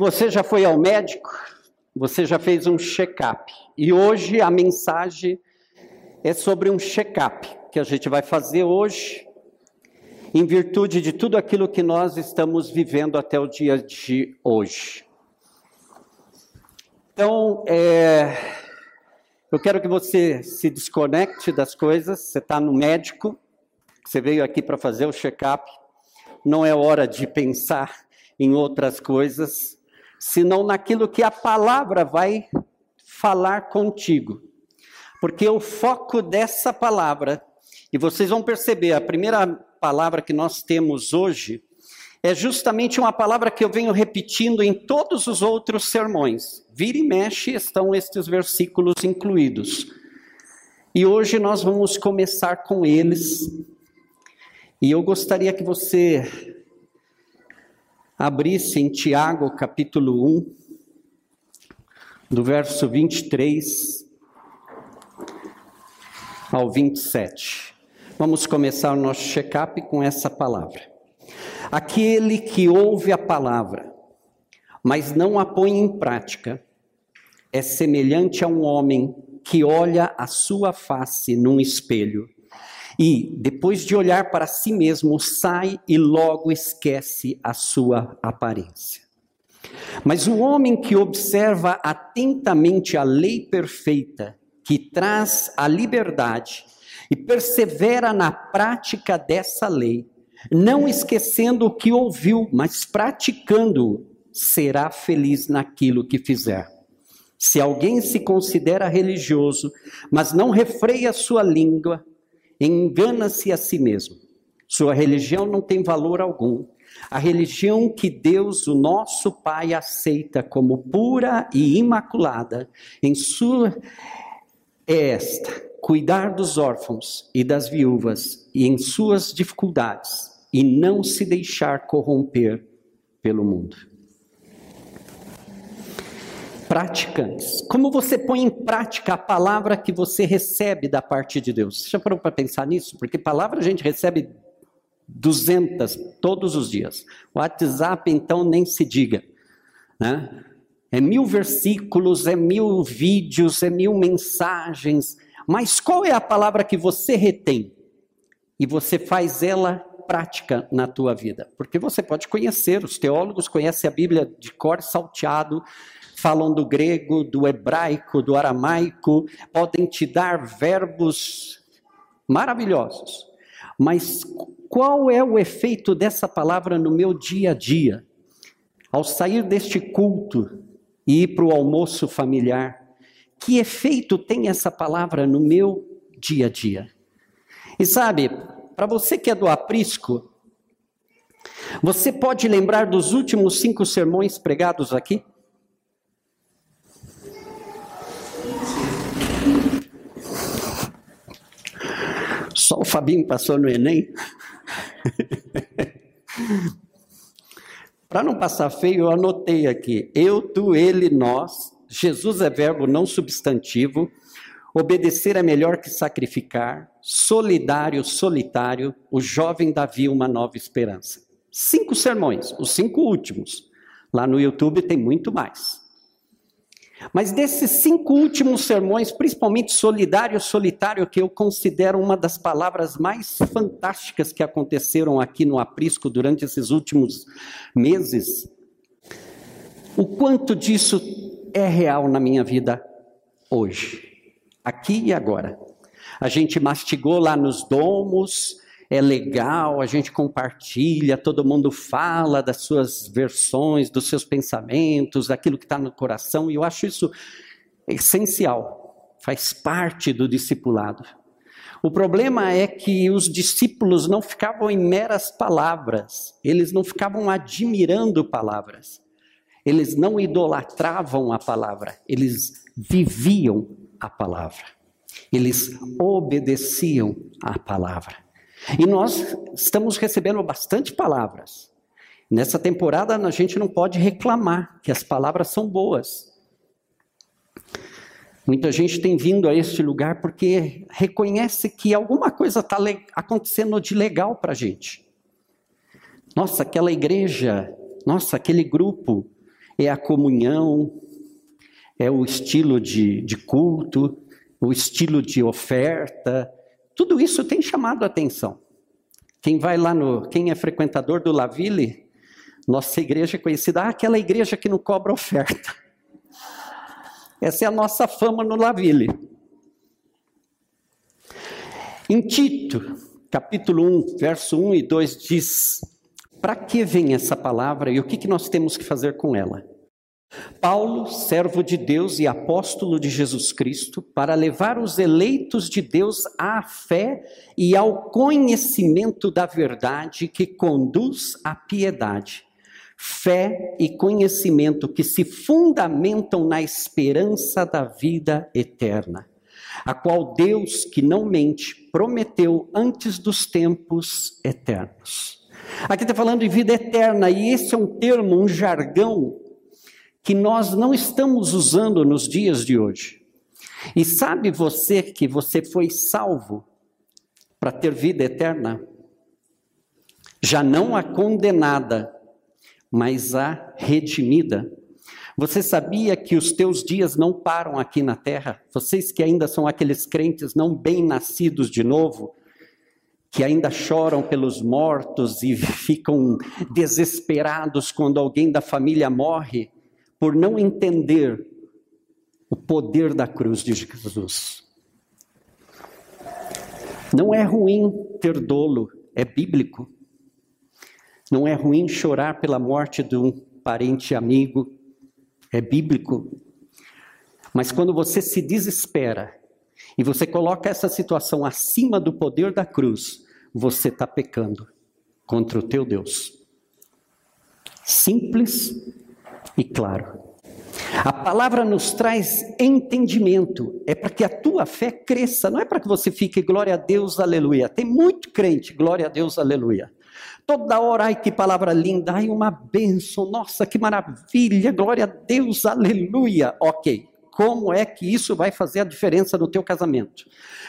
[0.00, 1.28] Você já foi ao médico,
[1.94, 3.52] você já fez um check-up.
[3.76, 5.38] E hoje a mensagem
[6.24, 9.28] é sobre um check-up que a gente vai fazer hoje,
[10.32, 15.04] em virtude de tudo aquilo que nós estamos vivendo até o dia de hoje.
[17.12, 18.38] Então, é,
[19.52, 22.20] eu quero que você se desconecte das coisas.
[22.20, 23.38] Você está no médico,
[24.02, 25.70] você veio aqui para fazer o check-up.
[26.42, 28.06] Não é hora de pensar
[28.38, 29.78] em outras coisas
[30.20, 32.46] senão naquilo que a palavra vai
[33.02, 34.42] falar contigo.
[35.18, 37.42] Porque o foco dessa palavra,
[37.90, 39.46] e vocês vão perceber, a primeira
[39.80, 41.62] palavra que nós temos hoje
[42.22, 46.66] é justamente uma palavra que eu venho repetindo em todos os outros sermões.
[46.70, 49.86] Vira e mexe estão estes versículos incluídos.
[50.94, 53.50] E hoje nós vamos começar com eles.
[54.82, 56.59] E eu gostaria que você
[58.20, 60.54] abrisse em Tiago capítulo 1,
[62.30, 64.06] do verso 23
[66.52, 67.74] ao 27.
[68.18, 70.82] Vamos começar o nosso check-up com essa palavra.
[71.72, 73.90] Aquele que ouve a palavra,
[74.84, 76.62] mas não a põe em prática,
[77.50, 82.28] é semelhante a um homem que olha a sua face num espelho
[82.98, 89.02] e, depois de olhar para si mesmo, sai e logo esquece a sua aparência.
[90.04, 96.64] Mas o homem que observa atentamente a lei perfeita, que traz a liberdade,
[97.10, 100.08] e persevera na prática dessa lei,
[100.50, 106.68] não esquecendo o que ouviu, mas praticando, será feliz naquilo que fizer.
[107.36, 109.72] Se alguém se considera religioso,
[110.10, 112.04] mas não refreia sua língua,
[112.60, 114.16] engana-se a si mesmo.
[114.68, 116.66] Sua religião não tem valor algum.
[117.10, 122.68] A religião que Deus, o nosso Pai, aceita como pura e imaculada,
[123.02, 123.76] em sua
[124.86, 131.24] é esta: cuidar dos órfãos e das viúvas e em suas dificuldades e não se
[131.24, 132.66] deixar corromper
[133.22, 133.89] pelo mundo
[136.70, 137.62] praticantes.
[137.62, 141.82] Como você põe em prática a palavra que você recebe da parte de Deus?
[141.82, 142.96] Você já parou para pensar nisso?
[142.96, 144.28] Porque palavra a gente recebe
[145.08, 147.04] 200 todos os dias.
[147.34, 149.20] WhatsApp, então, nem se diga.
[149.98, 150.44] Né?
[150.92, 155.16] É mil versículos, é mil vídeos, é mil mensagens.
[155.48, 157.74] Mas qual é a palavra que você retém?
[158.60, 161.48] E você faz ela prática na tua vida.
[161.56, 165.64] Porque você pode conhecer, os teólogos conhecem a Bíblia de cor salteado,
[166.20, 171.60] falam do grego, do hebraico, do aramaico, podem te dar verbos
[172.28, 173.26] maravilhosos.
[173.78, 174.22] Mas
[174.68, 178.06] qual é o efeito dessa palavra no meu dia a dia?
[178.92, 180.62] Ao sair deste culto
[181.06, 182.78] e ir para o almoço familiar,
[183.38, 186.88] que efeito tem essa palavra no meu dia a dia?
[187.78, 188.30] E sabe,
[188.76, 190.30] para você que é do aprisco,
[191.82, 195.24] você pode lembrar dos últimos cinco sermões pregados aqui?
[202.60, 204.12] Só o Fabinho passou no Enem.
[208.06, 211.72] Para não passar feio, eu anotei aqui: eu, tu, ele, nós.
[211.88, 214.10] Jesus é verbo não substantivo.
[214.72, 216.88] Obedecer é melhor que sacrificar.
[217.00, 218.94] Solidário, solitário.
[219.10, 221.22] O jovem Davi, uma nova esperança.
[221.50, 223.68] Cinco sermões, os cinco últimos.
[224.12, 225.79] Lá no YouTube tem muito mais.
[227.12, 233.38] Mas desses cinco últimos sermões, principalmente solidário solitário, que eu considero uma das palavras mais
[233.52, 237.24] fantásticas que aconteceram aqui no Aprisco durante esses últimos
[237.74, 238.48] meses,
[239.96, 241.00] o quanto disso
[241.52, 242.84] é real na minha vida
[243.50, 244.32] hoje,
[244.64, 245.58] aqui e agora.
[246.20, 248.59] A gente mastigou lá nos domos,
[248.90, 255.56] é legal, a gente compartilha, todo mundo fala das suas versões, dos seus pensamentos, daquilo
[255.56, 257.08] que está no coração, e eu acho isso
[257.86, 261.04] essencial, faz parte do discipulado.
[261.80, 268.24] O problema é que os discípulos não ficavam em meras palavras, eles não ficavam admirando
[268.24, 269.00] palavras,
[269.64, 273.68] eles não idolatravam a palavra, eles viviam
[274.00, 274.64] a palavra,
[275.32, 278.29] eles obedeciam a palavra.
[278.78, 281.70] E nós estamos recebendo bastante palavras.
[282.30, 286.30] Nessa temporada a gente não pode reclamar que as palavras são boas.
[288.46, 292.78] Muita gente tem vindo a este lugar porque reconhece que alguma coisa está
[293.14, 295.06] acontecendo de legal para a gente.
[296.34, 297.72] Nossa, aquela igreja,
[298.06, 299.26] nossa, aquele grupo,
[299.76, 301.00] é a comunhão,
[301.98, 304.16] é o estilo de, de culto,
[304.60, 306.50] o estilo de oferta.
[307.00, 308.60] Tudo isso tem chamado a atenção.
[309.40, 310.28] Quem vai lá no.
[310.28, 312.06] Quem é frequentador do Laville,
[312.68, 315.74] nossa igreja é conhecida, ah, aquela igreja que não cobra oferta.
[317.40, 319.08] Essa é a nossa fama no Laville.
[322.06, 322.96] Em Tito,
[323.30, 323.82] capítulo
[324.12, 325.80] 1, verso 1 e 2 diz:
[326.38, 329.64] Para que vem essa palavra e o que, que nós temos que fazer com ela?
[330.60, 336.22] Paulo, servo de Deus e apóstolo de Jesus Cristo, para levar os eleitos de Deus
[336.38, 337.24] à fé
[337.56, 342.44] e ao conhecimento da verdade que conduz à piedade.
[342.96, 349.26] Fé e conhecimento que se fundamentam na esperança da vida eterna,
[349.84, 355.40] a qual Deus, que não mente, prometeu antes dos tempos eternos.
[355.88, 359.40] Aqui está falando de vida eterna, e esse é um termo, um jargão
[360.22, 363.24] que nós não estamos usando nos dias de hoje.
[363.96, 366.66] E sabe você que você foi salvo
[367.58, 368.80] para ter vida eterna?
[370.42, 372.14] Já não a condenada,
[372.90, 374.70] mas a redimida.
[375.36, 378.60] Você sabia que os teus dias não param aqui na terra?
[378.72, 382.34] Vocês que ainda são aqueles crentes não bem nascidos de novo,
[383.30, 386.36] que ainda choram pelos mortos e ficam
[386.74, 389.70] desesperados quando alguém da família morre,
[390.20, 391.46] por não entender
[392.50, 394.62] o poder da cruz de Jesus.
[397.16, 397.90] Não é ruim
[398.20, 399.90] ter dolo, é bíblico.
[401.32, 403.32] Não é ruim chorar pela morte de um
[403.64, 404.78] parente amigo,
[405.50, 406.38] é bíblico.
[407.54, 409.34] Mas quando você se desespera
[409.96, 413.24] e você coloca essa situação acima do poder da cruz,
[413.54, 414.68] você está pecando
[415.24, 416.46] contra o teu Deus.
[417.84, 418.74] Simples
[419.56, 420.20] e claro.
[421.04, 425.80] A palavra nos traz entendimento, é para que a tua fé cresça, não é para
[425.80, 427.68] que você fique glória a Deus, aleluia.
[427.68, 429.90] Tem muito crente, glória a Deus, aleluia.
[430.46, 435.64] Toda hora, ai que palavra linda, ai uma bênção, nossa que maravilha, glória a Deus,
[435.64, 436.54] aleluia.
[436.60, 440.24] Ok, como é que isso vai fazer a diferença no teu casamento?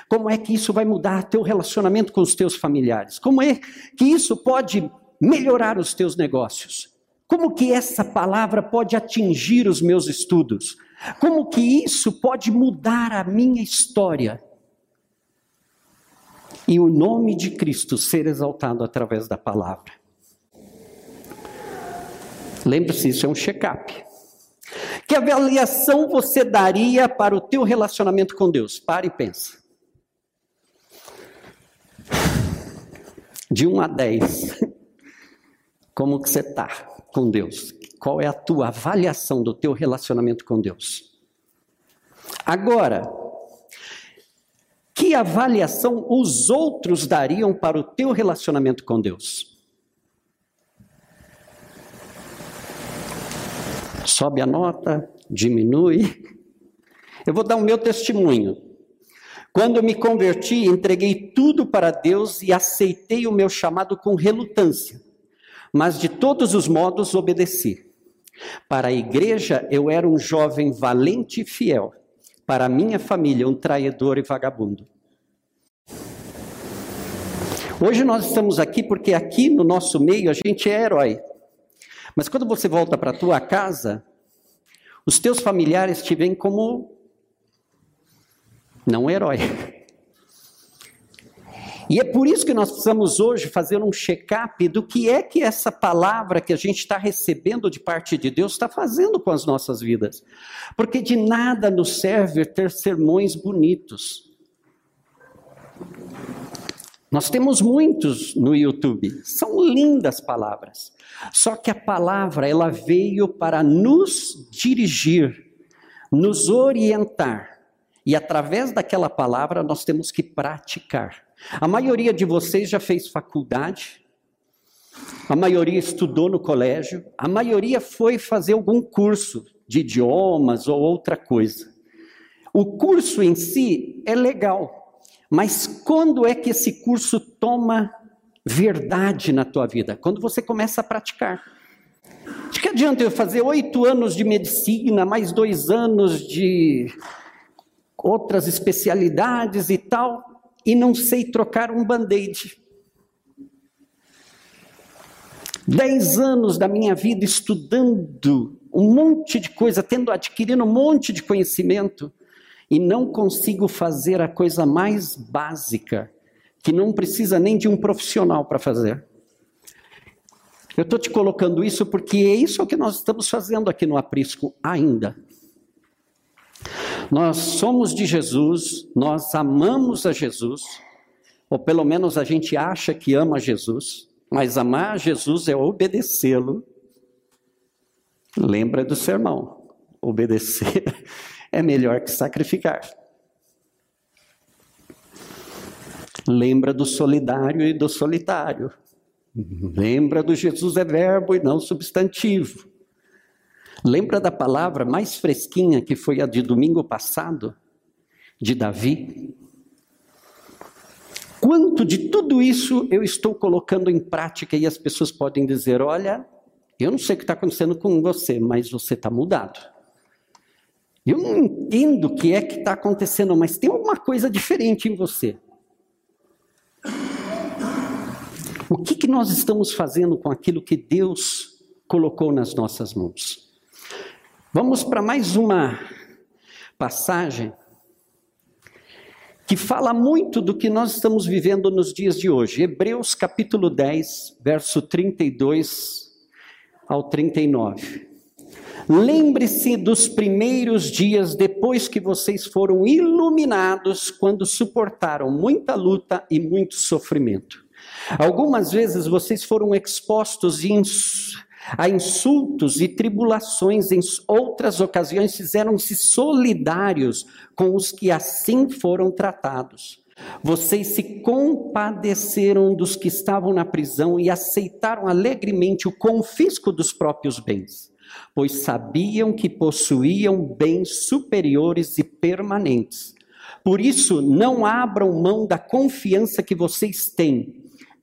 [0.08, 3.18] Como é que isso vai mudar teu relacionamento com os teus familiares?
[3.18, 3.60] Como é
[3.98, 4.90] que isso pode
[5.20, 6.92] melhorar os teus negócios?
[7.32, 10.76] Como que essa palavra pode atingir os meus estudos?
[11.18, 14.44] Como que isso pode mudar a minha história?
[16.68, 19.94] E o nome de Cristo ser exaltado através da palavra.
[22.66, 24.04] Lembre-se, isso é um check-up.
[25.08, 28.78] Que avaliação você daria para o teu relacionamento com Deus?
[28.78, 29.58] Pare e pensa.
[33.50, 34.60] De 1 a 10.
[35.96, 36.91] Como que você está?
[37.12, 37.74] Com Deus?
[38.00, 41.12] Qual é a tua avaliação do teu relacionamento com Deus?
[42.46, 43.12] Agora,
[44.94, 49.60] que avaliação os outros dariam para o teu relacionamento com Deus?
[54.06, 56.24] Sobe a nota, diminui.
[57.26, 58.58] Eu vou dar o meu testemunho.
[59.54, 65.11] Quando me converti, entreguei tudo para Deus e aceitei o meu chamado com relutância
[65.74, 67.90] mas de todos os modos obedeci.
[68.68, 71.94] Para a igreja eu era um jovem valente e fiel,
[72.46, 74.88] para a minha família um traidor e vagabundo.
[77.84, 81.20] Hoje nós estamos aqui porque aqui no nosso meio a gente é herói.
[82.16, 84.04] Mas quando você volta para a tua casa,
[85.06, 86.96] os teus familiares te veem como
[88.86, 89.38] não herói.
[91.92, 95.44] E é por isso que nós precisamos hoje fazer um check-up do que é que
[95.44, 99.46] essa palavra que a gente está recebendo de parte de Deus está fazendo com as
[99.46, 100.24] nossas vidas.
[100.78, 104.32] Porque de nada nos serve ter sermões bonitos.
[107.12, 110.94] Nós temos muitos no YouTube, são lindas palavras.
[111.34, 115.36] Só que a palavra ela veio para nos dirigir,
[116.10, 117.60] nos orientar.
[118.06, 121.31] E através daquela palavra nós temos que praticar.
[121.60, 124.02] A maioria de vocês já fez faculdade,
[125.28, 131.16] a maioria estudou no colégio, a maioria foi fazer algum curso de idiomas ou outra
[131.16, 131.72] coisa.
[132.54, 137.90] O curso em si é legal, mas quando é que esse curso toma
[138.46, 139.96] verdade na tua vida?
[139.96, 141.42] Quando você começa a praticar.
[142.52, 146.94] De que adianta eu fazer oito anos de medicina, mais dois anos de
[147.98, 150.31] outras especialidades e tal,
[150.66, 152.62] e não sei trocar um band-aid.
[155.68, 161.24] Dez anos da minha vida estudando um monte de coisa, tendo adquirido um monte de
[161.24, 162.12] conhecimento,
[162.70, 166.10] e não consigo fazer a coisa mais básica,
[166.64, 169.06] que não precisa nem de um profissional para fazer.
[170.78, 174.56] Eu estou te colocando isso porque é isso que nós estamos fazendo aqui no Aprisco
[174.64, 175.18] ainda.
[177.12, 180.62] Nós somos de Jesus, nós amamos a Jesus,
[181.50, 186.66] ou pelo menos a gente acha que ama Jesus, mas amar a Jesus é obedecê-lo.
[188.38, 190.86] Lembra do sermão: obedecer
[191.52, 192.80] é melhor que sacrificar.
[196.26, 198.72] Lembra do solidário e do solitário.
[199.36, 202.71] Lembra do Jesus é verbo e não substantivo.
[203.84, 207.56] Lembra da palavra mais fresquinha que foi a de domingo passado,
[208.40, 209.36] de Davi?
[211.40, 216.26] Quanto de tudo isso eu estou colocando em prática e as pessoas podem dizer: olha,
[216.80, 219.60] eu não sei o que está acontecendo com você, mas você está mudado.
[221.04, 224.96] Eu não entendo o que é que está acontecendo, mas tem alguma coisa diferente em
[224.96, 225.36] você.
[228.70, 233.51] O que, que nós estamos fazendo com aquilo que Deus colocou nas nossas mãos?
[234.54, 235.80] Vamos para mais uma
[236.78, 237.54] passagem
[239.48, 242.64] que fala muito do que nós estamos vivendo nos dias de hoje.
[242.64, 246.12] Hebreus capítulo 10, verso 32
[246.86, 248.10] ao 39.
[248.90, 256.76] Lembre-se dos primeiros dias depois que vocês foram iluminados, quando suportaram muita luta e muito
[256.76, 257.66] sofrimento.
[258.20, 260.62] Algumas vezes vocês foram expostos
[261.78, 267.26] a insultos e tribulações, em outras ocasiões fizeram-se solidários
[267.56, 270.02] com os que assim foram tratados.
[270.44, 277.40] Vocês se compadeceram dos que estavam na prisão e aceitaram alegremente o confisco dos próprios
[277.40, 277.92] bens,
[278.36, 283.16] pois sabiam que possuíam bens superiores e permanentes.
[283.64, 287.61] Por isso, não abram mão da confiança que vocês têm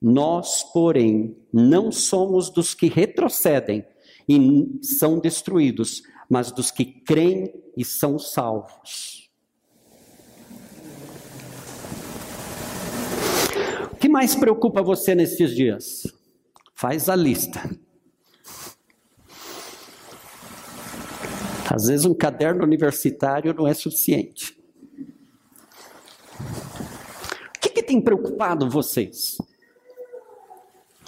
[0.00, 3.84] Nós, porém, não somos dos que retrocedem
[4.28, 9.30] e são destruídos, mas dos que creem e são salvos.
[13.92, 16.02] O que mais preocupa você nesses dias?
[16.74, 17.68] Faz a lista.
[21.68, 24.56] Às vezes um caderno universitário não é suficiente.
[27.56, 29.36] O que, que tem preocupado vocês?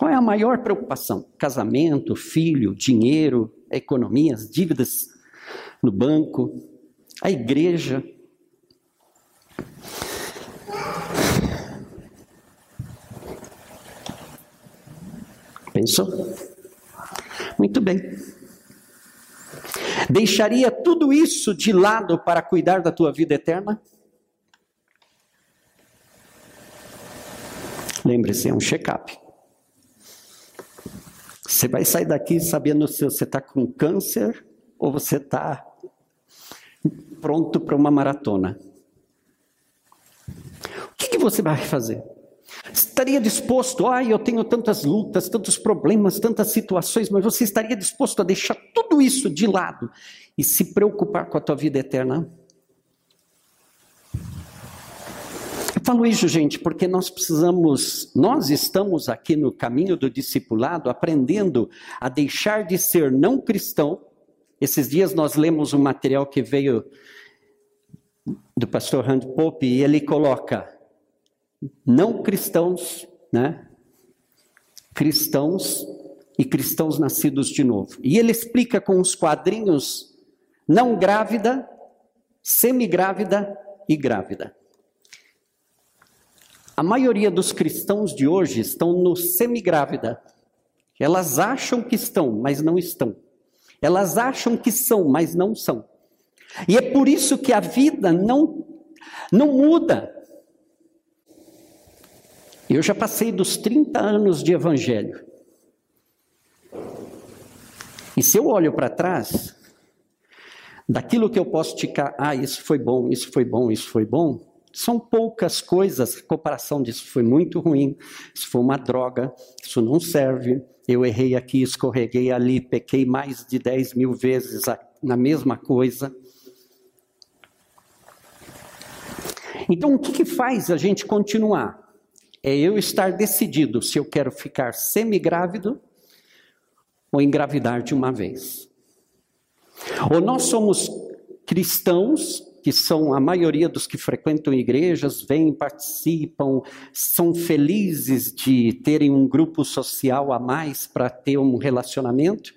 [0.00, 1.30] Qual é a maior preocupação?
[1.36, 5.10] Casamento, filho, dinheiro, economia, as dívidas
[5.82, 6.58] no banco,
[7.20, 8.02] a igreja.
[15.70, 16.34] Pensou?
[17.58, 18.00] Muito bem.
[20.08, 23.78] Deixaria tudo isso de lado para cuidar da tua vida eterna?
[28.02, 29.29] Lembre-se, é um check-up.
[31.50, 34.46] Você vai sair daqui sabendo se você está com câncer
[34.78, 35.66] ou você está
[37.20, 38.56] pronto para uma maratona.
[40.28, 42.04] O que, que você vai fazer?
[42.72, 48.20] Estaria disposto, ai, eu tenho tantas lutas, tantos problemas, tantas situações, mas você estaria disposto
[48.20, 49.90] a deixar tudo isso de lado
[50.38, 52.30] e se preocupar com a tua vida eterna?
[55.84, 61.70] Falo isso, gente, porque nós precisamos, nós estamos aqui no caminho do discipulado aprendendo
[62.00, 64.00] a deixar de ser não cristão.
[64.60, 66.84] Esses dias nós lemos um material que veio
[68.56, 70.68] do pastor Rand Pope e ele coloca
[71.84, 73.66] não cristãos, né?
[74.94, 75.86] Cristãos
[76.38, 77.96] e cristãos nascidos de novo.
[78.02, 80.14] E ele explica com os quadrinhos
[80.66, 81.68] não grávida,
[82.42, 83.56] semigrávida
[83.88, 84.54] e grávida.
[86.76, 90.20] A maioria dos cristãos de hoje estão no semigrávida.
[90.98, 93.16] Elas acham que estão, mas não estão.
[93.80, 95.84] Elas acham que são, mas não são.
[96.68, 98.66] E é por isso que a vida não,
[99.32, 100.14] não muda.
[102.68, 105.24] Eu já passei dos 30 anos de evangelho.
[108.16, 109.56] E se eu olho para trás,
[110.88, 114.40] daquilo que eu posso ticar, ah, isso foi bom, isso foi bom, isso foi bom,
[114.72, 117.96] são poucas coisas, a comparação disso foi muito ruim,
[118.34, 123.58] isso foi uma droga, isso não serve, eu errei aqui, escorreguei ali, pequei mais de
[123.58, 124.62] 10 mil vezes
[125.02, 126.14] na mesma coisa.
[129.68, 131.78] Então, o que, que faz a gente continuar?
[132.42, 135.80] É eu estar decidido se eu quero ficar semigrávido
[137.12, 138.68] ou engravidar de uma vez.
[140.12, 140.90] Ou nós somos
[141.46, 146.60] cristãos, que são a maioria dos que frequentam igrejas, vêm, participam,
[146.92, 152.54] são felizes de terem um grupo social a mais para ter um relacionamento.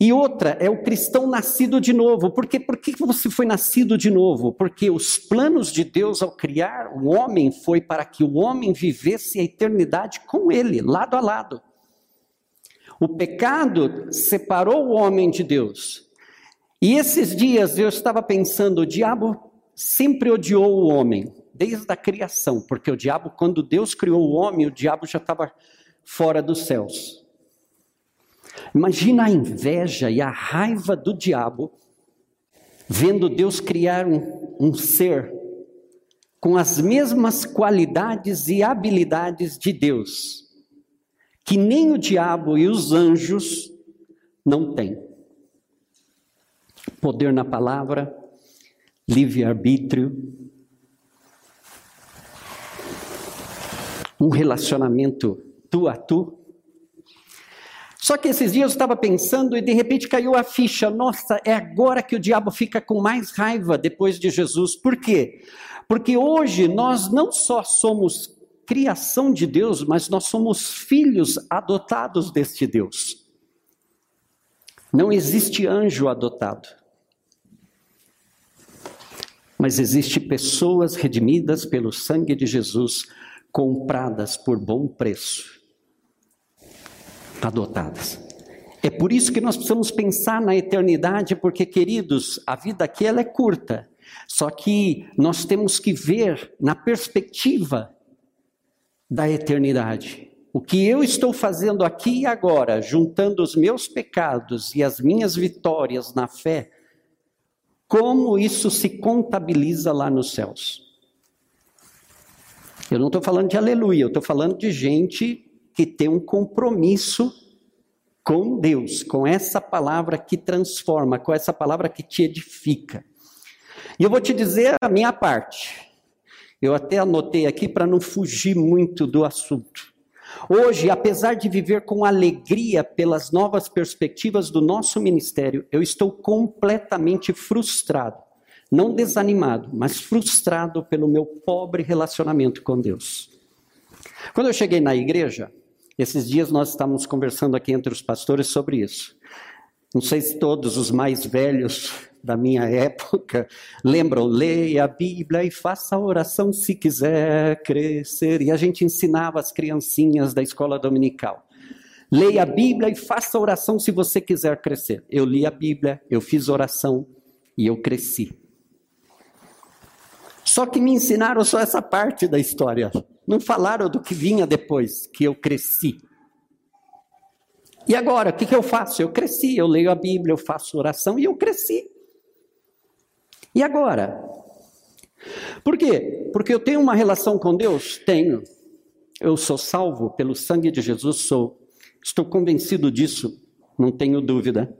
[0.00, 2.30] E outra é o cristão nascido de novo.
[2.30, 2.58] Por, quê?
[2.58, 4.52] Por que você foi nascido de novo?
[4.52, 9.38] Porque os planos de Deus ao criar o homem foi para que o homem vivesse
[9.38, 11.62] a eternidade com ele, lado a lado.
[13.00, 16.03] O pecado separou o homem de Deus.
[16.80, 22.60] E esses dias eu estava pensando, o diabo sempre odiou o homem, desde a criação,
[22.60, 25.52] porque o diabo, quando Deus criou o homem, o diabo já estava
[26.04, 27.24] fora dos céus.
[28.74, 31.72] Imagina a inveja e a raiva do diabo
[32.88, 35.32] vendo Deus criar um, um ser
[36.38, 40.44] com as mesmas qualidades e habilidades de Deus
[41.44, 43.70] que nem o diabo e os anjos
[44.44, 44.98] não têm.
[47.00, 48.14] Poder na palavra,
[49.08, 50.34] livre-arbítrio,
[54.20, 56.38] um relacionamento tu a tu.
[57.98, 60.90] Só que esses dias eu estava pensando e de repente caiu a ficha.
[60.90, 64.76] Nossa, é agora que o diabo fica com mais raiva depois de Jesus.
[64.76, 65.42] Por quê?
[65.88, 68.34] Porque hoje nós não só somos
[68.66, 73.26] criação de Deus, mas nós somos filhos adotados deste Deus.
[74.92, 76.68] Não existe anjo adotado.
[79.64, 83.06] Mas existe pessoas redimidas pelo sangue de Jesus,
[83.50, 85.58] compradas por bom preço.
[87.40, 88.20] Adotadas.
[88.82, 93.22] É por isso que nós precisamos pensar na eternidade, porque, queridos, a vida aqui ela
[93.22, 93.88] é curta.
[94.28, 97.90] Só que nós temos que ver na perspectiva
[99.10, 100.30] da eternidade.
[100.52, 105.34] O que eu estou fazendo aqui e agora, juntando os meus pecados e as minhas
[105.34, 106.70] vitórias na fé,
[107.96, 110.82] como isso se contabiliza lá nos céus?
[112.90, 117.32] Eu não estou falando de aleluia, eu estou falando de gente que tem um compromisso
[118.24, 123.04] com Deus, com essa palavra que transforma, com essa palavra que te edifica.
[123.96, 125.88] E eu vou te dizer a minha parte.
[126.60, 129.93] Eu até anotei aqui para não fugir muito do assunto.
[130.48, 137.32] Hoje, apesar de viver com alegria pelas novas perspectivas do nosso ministério, eu estou completamente
[137.32, 138.22] frustrado.
[138.70, 143.30] Não desanimado, mas frustrado pelo meu pobre relacionamento com Deus.
[144.34, 145.52] Quando eu cheguei na igreja,
[145.96, 149.16] esses dias nós estávamos conversando aqui entre os pastores sobre isso.
[149.94, 151.92] Não sei se todos os mais velhos
[152.24, 153.46] da minha época
[153.84, 158.40] lembram, leia a Bíblia e faça a oração se quiser crescer.
[158.40, 161.46] E a gente ensinava as criancinhas da escola dominical.
[162.10, 165.04] Leia a Bíblia e faça a oração se você quiser crescer.
[165.10, 167.06] Eu li a Bíblia, eu fiz oração
[167.56, 168.32] e eu cresci.
[170.44, 172.90] Só que me ensinaram só essa parte da história.
[173.26, 175.98] Não falaram do que vinha depois, que eu cresci.
[177.88, 179.02] E agora, o que, que eu faço?
[179.02, 181.90] Eu cresci, eu leio a Bíblia, eu faço oração e eu cresci.
[183.54, 184.22] E agora?
[185.62, 186.30] Por quê?
[186.32, 187.98] Porque eu tenho uma relação com Deus?
[187.98, 188.42] Tenho.
[189.20, 191.60] Eu sou salvo pelo sangue de Jesus, sou.
[192.04, 193.40] Estou convencido disso,
[193.78, 194.76] não tenho dúvida.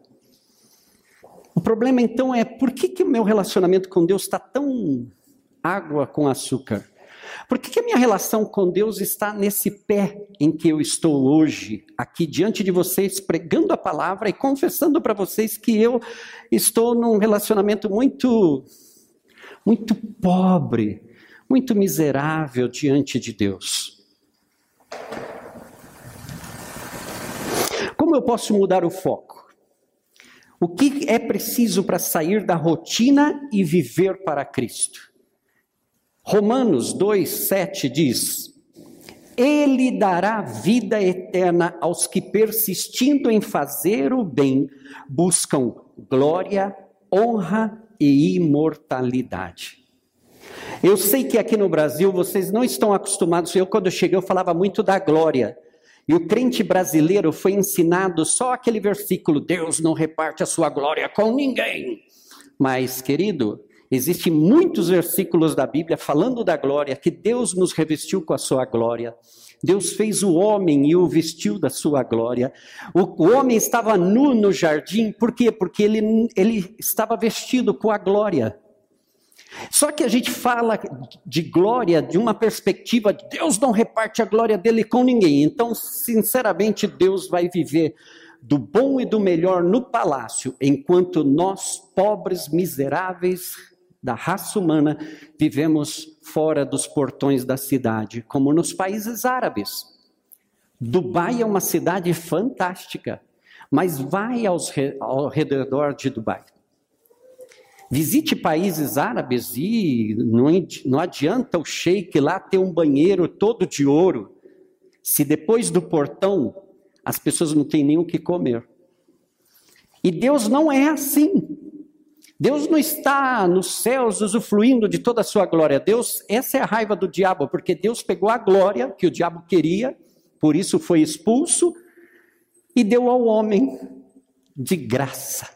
[1.54, 5.06] O problema então é por que, o meu relacionamento com Deus está tão
[5.62, 6.84] água com açúcar?
[7.49, 11.25] Por que, que a minha relação com Deus está nesse pé em que eu estou
[11.25, 16.01] hoje, aqui diante de vocês, pregando a palavra e confessando para vocês que eu
[16.51, 18.64] estou num relacionamento muito,
[19.64, 21.03] muito pobre,
[21.49, 24.03] muito miserável diante de Deus?
[27.97, 29.44] Como eu posso mudar o foco?
[30.61, 35.13] O que é preciso para sair da rotina e viver para Cristo?
[36.26, 38.54] Romanos 2, 7 diz:
[39.37, 44.66] Ele dará vida eterna aos que, persistindo em fazer o bem,
[45.06, 45.74] buscam
[46.08, 46.74] glória,
[47.12, 49.84] honra e imortalidade.
[50.82, 53.54] Eu sei que aqui no Brasil vocês não estão acostumados.
[53.54, 55.58] Eu, quando cheguei, eu falava muito da glória.
[56.08, 61.06] E o crente brasileiro foi ensinado só aquele versículo: Deus não reparte a sua glória
[61.06, 62.02] com ninguém.
[62.58, 63.60] Mas, querido,
[63.94, 68.64] existem muitos versículos da Bíblia falando da glória, que Deus nos revestiu com a sua
[68.64, 69.14] glória.
[69.62, 72.52] Deus fez o homem e o vestiu da sua glória.
[72.92, 75.50] O, homem estava nu no jardim, por quê?
[75.50, 78.59] Porque ele, ele estava vestido com a glória.
[79.70, 80.78] Só que a gente fala
[81.24, 85.42] de glória de uma perspectiva de Deus não reparte a glória dele com ninguém.
[85.42, 87.94] Então, sinceramente, Deus vai viver
[88.42, 93.73] do bom e do melhor no palácio, enquanto nós, pobres, miseráveis
[94.04, 94.98] da raça humana,
[95.40, 99.86] vivemos fora dos portões da cidade, como nos países árabes.
[100.78, 103.22] Dubai é uma cidade fantástica,
[103.70, 106.44] mas vai aos, ao redor de Dubai.
[107.90, 110.44] Visite países árabes e não,
[110.84, 114.36] não adianta o sheik lá ter um banheiro todo de ouro,
[115.02, 116.54] se depois do portão
[117.02, 118.68] as pessoas não têm nem o que comer.
[120.02, 121.63] E Deus não é assim.
[122.38, 125.79] Deus não está nos céus usufruindo de toda a sua glória.
[125.79, 129.44] Deus, essa é a raiva do diabo, porque Deus pegou a glória que o diabo
[129.47, 129.97] queria,
[130.40, 131.73] por isso foi expulso,
[132.75, 133.79] e deu ao homem
[134.57, 135.49] de graça.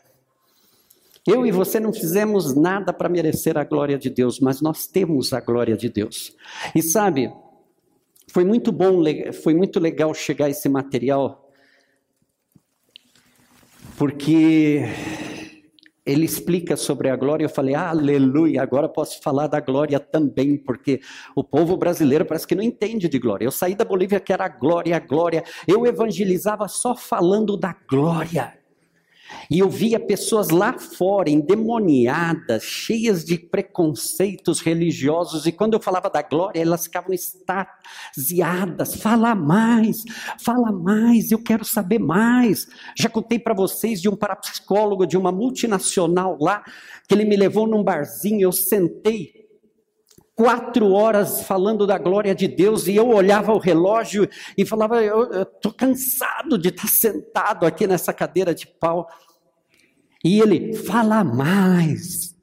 [1.27, 5.33] Eu e você não fizemos nada para merecer a glória de Deus, mas nós temos
[5.33, 6.35] a glória de Deus.
[6.75, 7.31] E sabe,
[8.33, 9.03] foi muito bom,
[9.43, 11.51] foi muito legal chegar esse material,
[13.99, 14.85] porque
[16.09, 17.45] ele explica sobre a glória.
[17.45, 21.01] Eu falei, aleluia, agora posso falar da glória também, porque
[21.37, 23.45] o povo brasileiro parece que não entende de glória.
[23.45, 25.45] Eu saí da Bolívia que era glória, a glória.
[25.67, 28.58] Eu evangelizava só falando da glória.
[29.51, 36.11] E eu via pessoas lá fora, endemoniadas, cheias de preconceitos religiosos, e quando eu falava
[36.11, 38.95] da glória, elas ficavam extasiadas.
[38.95, 40.05] Fala mais,
[40.39, 42.69] fala mais, eu quero saber mais.
[42.97, 46.63] Já contei para vocês de um parapsicólogo de uma multinacional lá,
[47.07, 49.38] que ele me levou num barzinho, eu sentei
[50.39, 55.43] quatro horas falando da glória de Deus e eu olhava o relógio e falava: Eu
[55.43, 59.09] estou cansado de estar sentado aqui nessa cadeira de pau.
[60.25, 62.37] E ele fala mais.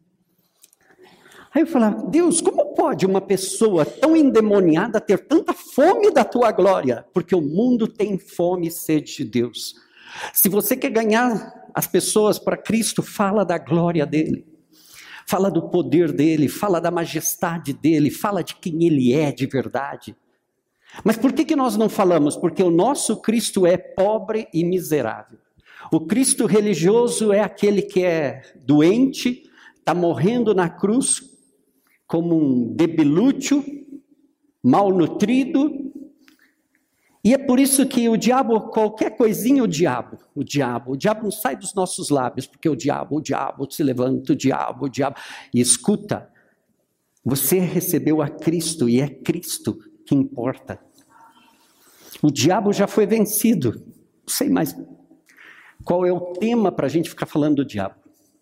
[1.53, 6.51] Aí eu falava: Deus, como pode uma pessoa tão endemoniada ter tanta fome da tua
[6.51, 7.05] glória?
[7.13, 9.73] Porque o mundo tem fome e sede de Deus.
[10.33, 14.54] Se você quer ganhar as pessoas para Cristo, fala da glória dele
[15.27, 20.15] fala do poder dele, fala da majestade dele, fala de quem ele é de verdade.
[21.03, 22.37] Mas por que, que nós não falamos?
[22.37, 25.39] Porque o nosso Cristo é pobre e miserável.
[25.91, 29.43] O Cristo religioso é aquele que é doente,
[29.77, 31.21] está morrendo na cruz
[32.07, 33.63] como um debilúcio,
[34.63, 35.91] malnutrido,
[37.25, 41.23] e é por isso que o diabo, qualquer coisinha, o diabo, o diabo, o diabo
[41.23, 44.89] não sai dos nossos lábios, porque o diabo, o diabo se levanta, o diabo, o
[44.89, 45.15] diabo.
[45.51, 46.31] E escuta,
[47.23, 50.79] você recebeu a Cristo e é Cristo que importa.
[52.21, 53.71] O diabo já foi vencido.
[53.71, 54.75] Não sei mais
[55.83, 57.95] qual é o tema para a gente ficar falando do diabo.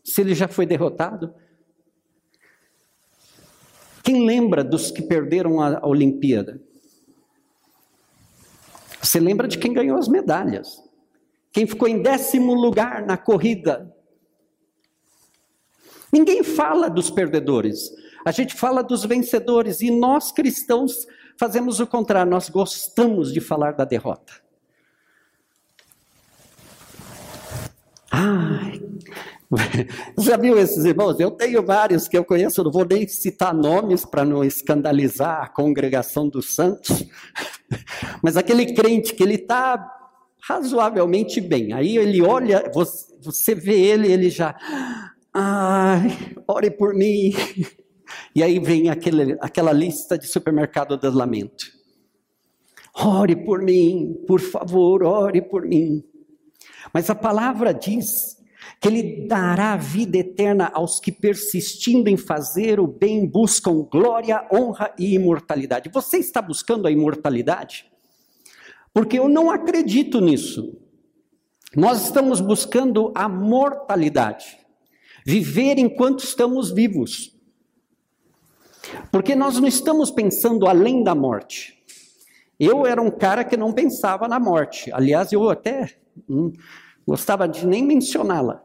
[0.04, 1.34] Se ele já foi derrotado.
[4.04, 6.62] Quem lembra dos que perderam a Olimpíada?
[9.04, 10.82] Você lembra de quem ganhou as medalhas?
[11.52, 13.94] Quem ficou em décimo lugar na corrida?
[16.12, 17.92] Ninguém fala dos perdedores.
[18.26, 21.06] A gente fala dos vencedores e nós cristãos
[21.38, 24.42] fazemos o contrário, nós gostamos de falar da derrota.
[28.10, 28.82] Ai,
[30.18, 31.20] já viu esses irmãos?
[31.20, 35.48] Eu tenho vários que eu conheço, não vou nem citar nomes para não escandalizar a
[35.48, 37.06] congregação dos santos,
[38.24, 39.86] mas aquele crente que ele está
[40.42, 44.56] razoavelmente bem, aí ele olha, você, você vê ele, ele já,
[45.34, 47.34] ai, ore por mim,
[48.36, 51.72] e aí vem aquele, aquela lista de supermercado do lamento.
[52.96, 56.04] Ore por mim, por favor, ore por mim.
[56.94, 58.33] Mas a palavra diz
[58.84, 64.94] que Ele dará vida eterna aos que, persistindo em fazer o bem, buscam glória, honra
[65.00, 65.90] e imortalidade.
[65.94, 67.90] Você está buscando a imortalidade?
[68.94, 70.78] Porque eu não acredito nisso.
[71.74, 74.60] Nós estamos buscando a mortalidade,
[75.26, 77.40] viver enquanto estamos vivos.
[79.10, 81.82] Porque nós não estamos pensando além da morte.
[82.60, 84.92] Eu era um cara que não pensava na morte.
[84.92, 85.96] Aliás, eu até
[86.30, 86.52] hum,
[87.08, 88.62] gostava de nem mencioná-la.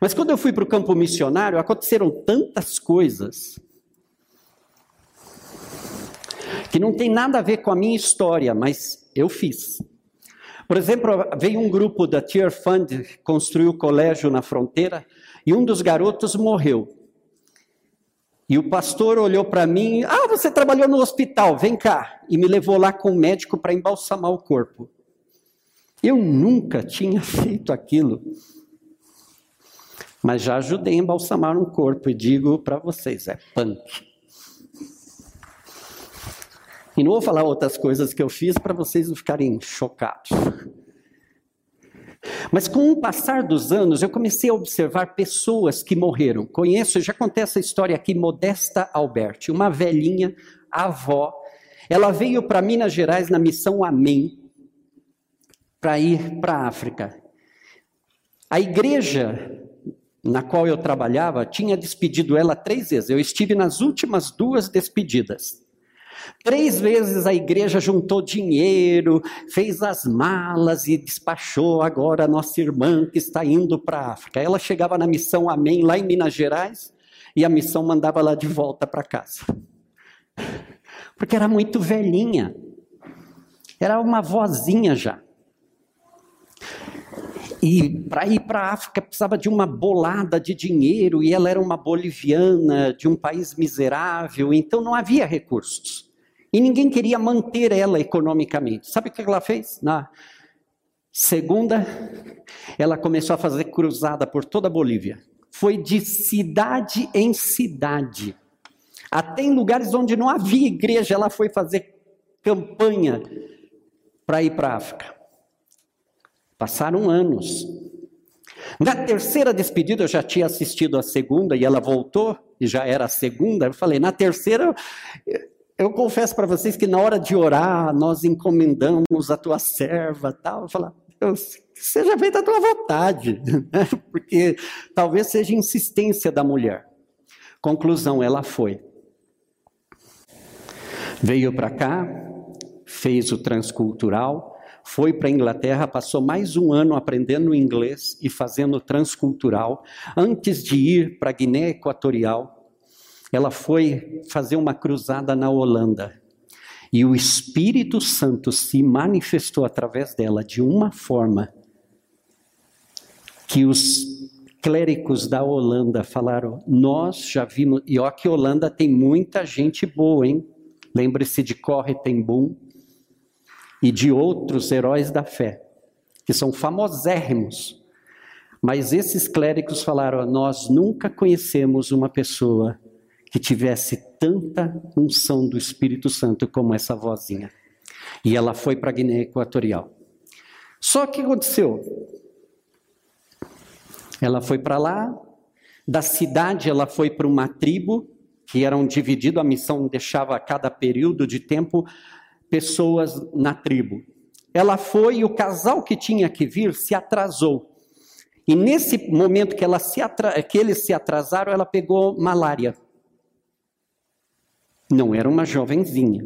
[0.00, 3.58] Mas quando eu fui para o campo missionário, aconteceram tantas coisas
[6.70, 9.82] que não tem nada a ver com a minha história, mas eu fiz.
[10.66, 12.92] Por exemplo, veio um grupo da Tier Fund
[13.24, 15.06] construir o colégio na fronteira
[15.46, 16.88] e um dos garotos morreu.
[18.48, 22.20] E o pastor olhou para mim: Ah, você trabalhou no hospital, vem cá.
[22.28, 24.90] E me levou lá com o médico para embalsamar o corpo.
[26.02, 28.22] Eu nunca tinha feito aquilo.
[30.28, 33.80] Mas já ajudei a embalsamar um corpo e digo para vocês: é punk.
[36.94, 40.28] E não vou falar outras coisas que eu fiz para vocês não ficarem chocados.
[42.52, 46.44] Mas com o passar dos anos, eu comecei a observar pessoas que morreram.
[46.44, 50.36] Conheço, já contei essa história aqui, Modesta Alberti, uma velhinha,
[50.70, 51.32] avó.
[51.88, 54.38] Ela veio para Minas Gerais na missão Amém,
[55.80, 57.18] para ir para a África.
[58.50, 59.66] A igreja
[60.22, 63.10] na qual eu trabalhava tinha despedido ela três vezes.
[63.10, 65.66] Eu estive nas últimas duas despedidas.
[66.44, 73.06] Três vezes a igreja juntou dinheiro, fez as malas e despachou agora a nossa irmã
[73.06, 74.40] que está indo para a África.
[74.40, 76.92] Ela chegava na missão Amém, lá em Minas Gerais,
[77.34, 79.40] e a missão mandava ela de volta para casa.
[81.16, 82.54] Porque era muito velhinha.
[83.80, 85.20] Era uma vozinha já.
[87.62, 91.60] E para ir para a África precisava de uma bolada de dinheiro, e ela era
[91.60, 96.08] uma boliviana, de um país miserável, então não havia recursos.
[96.52, 98.90] E ninguém queria manter ela economicamente.
[98.90, 99.80] Sabe o que ela fez?
[99.82, 100.08] Na
[101.12, 101.86] segunda,
[102.78, 105.18] ela começou a fazer cruzada por toda a Bolívia.
[105.50, 108.36] Foi de cidade em cidade.
[109.10, 111.94] Até em lugares onde não havia igreja, ela foi fazer
[112.42, 113.20] campanha
[114.24, 115.17] para ir para a África.
[116.58, 117.64] Passaram anos.
[118.80, 123.04] Na terceira despedida, eu já tinha assistido a segunda e ela voltou, e já era
[123.04, 123.66] a segunda.
[123.66, 124.74] Eu falei, na terceira,
[125.78, 130.62] eu confesso para vocês que na hora de orar, nós encomendamos a tua serva, tal,
[130.62, 133.86] eu falo, Deus, seja feita a tua vontade, né?
[134.10, 134.56] porque
[134.94, 136.86] talvez seja insistência da mulher.
[137.60, 138.80] Conclusão, ela foi.
[141.20, 142.06] Veio para cá,
[142.86, 144.57] fez o transcultural,
[144.88, 149.84] foi para a Inglaterra, passou mais um ano aprendendo inglês e fazendo transcultural,
[150.16, 152.72] antes de ir para a Guiné Equatorial,
[153.30, 156.18] ela foi fazer uma cruzada na Holanda.
[156.90, 161.52] E o Espírito Santo se manifestou através dela de uma forma
[163.46, 164.06] que os
[164.62, 167.82] clérigos da Holanda falaram: Nós já vimos.
[167.86, 170.48] E ó, que Holanda tem muita gente boa, hein?
[170.94, 172.56] Lembre-se de Corre Ten Boom
[173.82, 175.62] e de outros heróis da fé,
[176.26, 177.82] que são famosérrimos.
[178.62, 182.78] Mas esses clérigos falaram: Nós nunca conhecemos uma pessoa
[183.30, 187.50] que tivesse tanta unção do Espírito Santo como essa vozinha.
[188.24, 189.92] E ela foi para a Guiné Equatorial.
[190.80, 191.82] Só que aconteceu?
[194.20, 195.14] Ela foi para lá,
[195.86, 198.08] da cidade ela foi para uma tribo,
[198.46, 201.86] que eram dividido, a missão deixava a cada período de tempo
[202.50, 204.02] pessoas na tribo.
[204.52, 207.74] Ela foi e o casal que tinha que vir se atrasou.
[208.46, 210.42] E nesse momento que, ela se atra...
[210.42, 212.74] que eles se atrasaram, ela pegou malária.
[214.90, 216.24] Não era uma jovenzinha.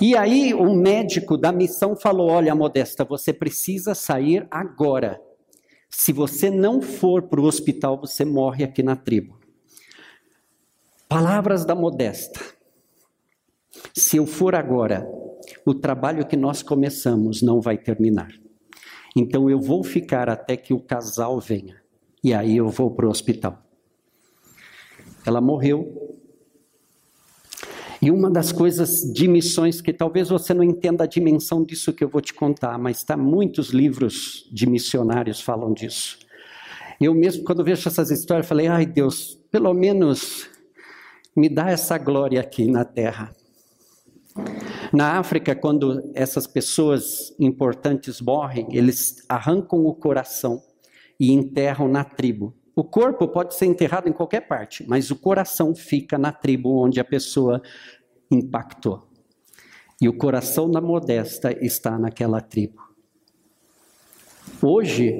[0.00, 5.20] E aí o médico da missão falou: Olha, Modesta, você precisa sair agora.
[5.90, 9.40] Se você não for para o hospital, você morre aqui na tribo.
[11.08, 12.55] Palavras da Modesta.
[13.98, 15.08] Se eu for agora,
[15.64, 18.28] o trabalho que nós começamos não vai terminar.
[19.16, 21.80] Então eu vou ficar até que o casal venha.
[22.22, 23.58] E aí eu vou para o hospital.
[25.24, 26.14] Ela morreu.
[28.02, 32.04] E uma das coisas de missões que talvez você não entenda a dimensão disso que
[32.04, 36.18] eu vou te contar, mas tá muitos livros de missionários falam disso.
[37.00, 40.50] Eu mesmo quando vejo essas histórias falei: "Ai, Deus, pelo menos
[41.34, 43.34] me dá essa glória aqui na terra".
[44.92, 50.62] Na África, quando essas pessoas importantes morrem, eles arrancam o coração
[51.18, 52.54] e enterram na tribo.
[52.74, 57.00] O corpo pode ser enterrado em qualquer parte, mas o coração fica na tribo onde
[57.00, 57.62] a pessoa
[58.30, 59.08] impactou.
[60.00, 62.82] E o coração da modesta está naquela tribo.
[64.62, 65.14] Hoje,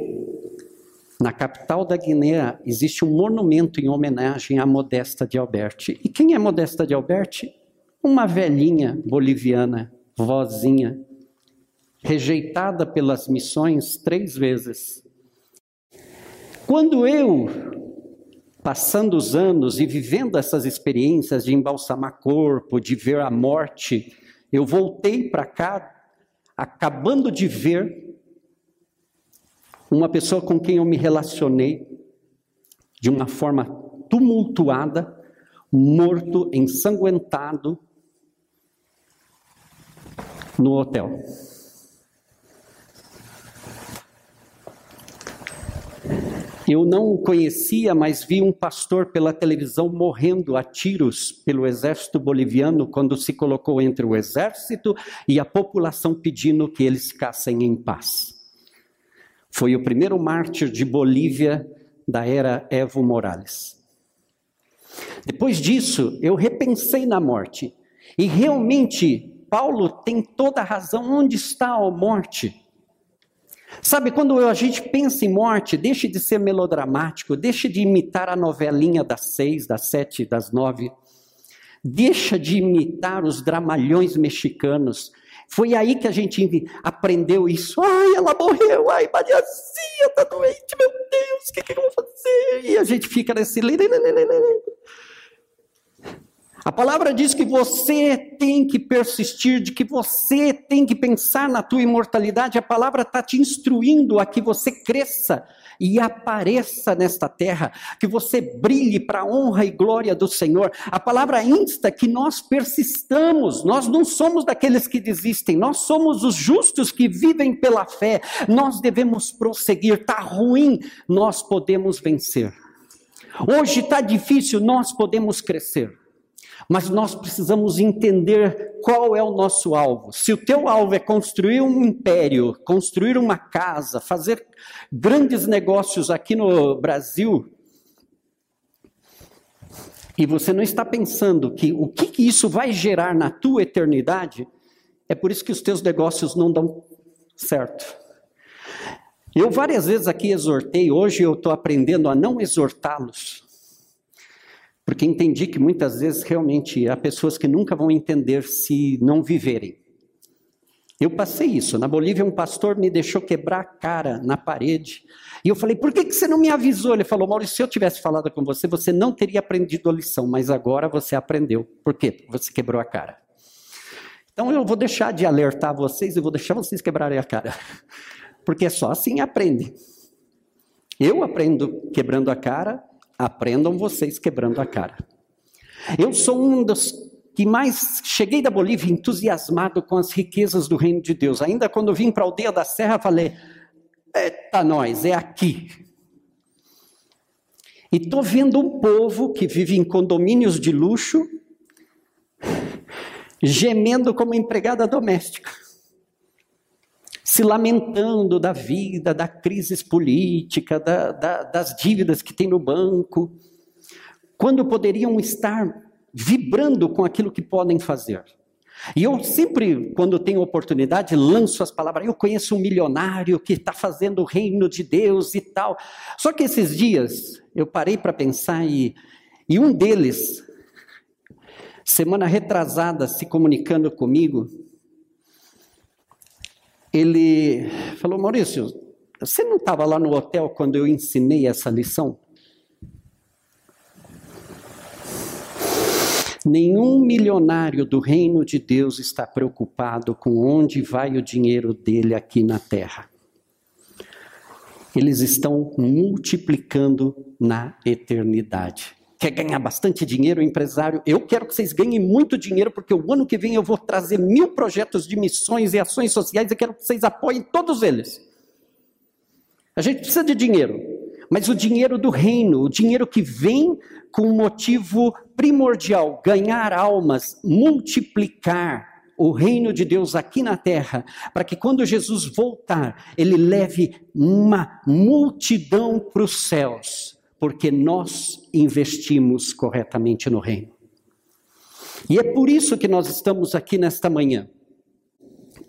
[1.21, 5.99] na capital da Guiné, existe um monumento em homenagem à Modesta de Alberti.
[6.05, 7.55] E quem é Modesta de Alberti?
[8.07, 10.97] Uma velhinha boliviana, vozinha,
[12.05, 15.05] rejeitada pelas missões três vezes,
[16.69, 17.49] quando eu,
[18.63, 24.17] passando os anos e vivendo essas experiências de embalsamar corpo, de ver a morte,
[24.53, 25.93] eu voltei para cá,
[26.57, 28.17] acabando de ver
[29.91, 31.85] uma pessoa com quem eu me relacionei
[33.01, 33.65] de uma forma
[34.09, 35.13] tumultuada,
[35.73, 37.81] morto, ensanguentado,
[40.59, 41.23] no hotel.
[46.69, 52.19] Eu não o conhecia, mas vi um pastor pela televisão morrendo a tiros pelo exército
[52.19, 54.93] boliviano quando se colocou entre o exército
[55.29, 58.35] e a população pedindo que eles ficassem em paz.
[59.49, 61.65] Foi o primeiro mártir de Bolívia
[62.07, 63.77] da era Evo Morales.
[65.25, 67.73] Depois disso, eu repensei na morte
[68.19, 71.11] e realmente Paulo tem toda a razão.
[71.11, 72.63] Onde está a morte?
[73.83, 78.37] Sabe, quando a gente pensa em morte, deixe de ser melodramático, deixe de imitar a
[78.37, 80.91] novelinha das seis, das sete, das nove.
[81.85, 85.13] Deixa de imitar os dramalhões mexicanos.
[85.49, 87.81] Foi aí que a gente aprendeu isso.
[87.81, 92.71] Ai, ela morreu, ai, Mariazinha tá doente, meu Deus, o que, que eu vou fazer?
[92.71, 93.61] E a gente fica nesse.
[96.67, 101.63] A palavra diz que você tem que persistir, de que você tem que pensar na
[101.63, 102.59] tua imortalidade.
[102.59, 105.47] A palavra está te instruindo a que você cresça
[105.79, 110.73] e apareça nesta terra, que você brilhe para a honra e glória do Senhor.
[110.87, 116.35] A palavra insta que nós persistamos, nós não somos daqueles que desistem, nós somos os
[116.35, 118.21] justos que vivem pela fé.
[118.49, 122.53] Nós devemos prosseguir, está ruim, nós podemos vencer.
[123.47, 126.06] Hoje está difícil, nós podemos crescer.
[126.69, 130.13] Mas nós precisamos entender qual é o nosso alvo.
[130.13, 134.47] Se o teu alvo é construir um império, construir uma casa, fazer
[134.93, 137.53] grandes negócios aqui no Brasil,
[140.19, 144.49] e você não está pensando que o que, que isso vai gerar na tua eternidade,
[145.09, 146.83] é por isso que os teus negócios não dão
[147.37, 147.85] certo.
[149.35, 153.36] Eu várias vezes aqui exortei, hoje eu estou aprendendo a não exortá-los
[154.87, 159.85] porque entendi que muitas vezes realmente há pessoas que nunca vão entender se não viverem.
[160.99, 161.77] Eu passei isso.
[161.77, 165.03] Na Bolívia, um pastor me deixou quebrar a cara na parede.
[165.45, 166.95] E eu falei, por que, que você não me avisou?
[166.95, 170.27] Ele falou, Maurício, se eu tivesse falado com você, você não teria aprendido a lição,
[170.27, 171.65] mas agora você aprendeu.
[171.85, 172.25] Por quê?
[172.31, 173.19] Você quebrou a cara.
[174.33, 177.55] Então eu vou deixar de alertar vocês e vou deixar vocês quebrarem a cara.
[178.47, 179.75] Porque só assim aprende.
[180.99, 182.83] Eu aprendo quebrando a cara,
[183.19, 184.97] Aprendam vocês quebrando a cara.
[185.99, 186.93] Eu sou um dos
[187.35, 191.43] que mais cheguei da Bolívia entusiasmado com as riquezas do reino de Deus.
[191.43, 193.35] Ainda quando vim para a aldeia da Serra, falei:
[194.15, 195.69] Eita, nós, é aqui.
[197.93, 201.27] E estou vendo um povo que vive em condomínios de luxo,
[203.43, 205.66] gemendo como empregada doméstica
[207.37, 213.31] se lamentando da vida, da crise política, da, da, das dívidas que tem no banco,
[214.39, 215.71] quando poderiam estar
[216.15, 218.25] vibrando com aquilo que podem fazer.
[218.97, 222.07] E eu sempre, quando tenho oportunidade, lanço as palavras.
[222.07, 225.77] Eu conheço um milionário que está fazendo o reino de Deus e tal.
[226.17, 228.95] Só que esses dias eu parei para pensar e,
[229.47, 230.43] e um deles,
[231.85, 234.66] semana retrasada, se comunicando comigo,
[236.97, 238.69] ele falou: Maurício,
[239.21, 242.19] você não estava lá no hotel quando eu ensinei essa lição?
[246.45, 252.43] Nenhum milionário do reino de Deus está preocupado com onde vai o dinheiro dele aqui
[252.45, 253.11] na terra.
[254.95, 261.99] Eles estão multiplicando na eternidade quer ganhar bastante dinheiro, empresário, eu quero que vocês ganhem
[261.99, 265.79] muito dinheiro, porque o ano que vem eu vou trazer mil projetos de missões e
[265.79, 268.21] ações sociais e quero que vocês apoiem todos eles.
[269.75, 270.81] A gente precisa de dinheiro,
[271.31, 273.79] mas o dinheiro do reino, o dinheiro que vem
[274.11, 281.45] com um motivo primordial: ganhar almas, multiplicar o reino de Deus aqui na terra, para
[281.45, 290.31] que quando Jesus voltar, ele leve uma multidão para os céus porque nós investimos corretamente
[290.31, 290.75] no reino.
[292.09, 294.49] E é por isso que nós estamos aqui nesta manhã.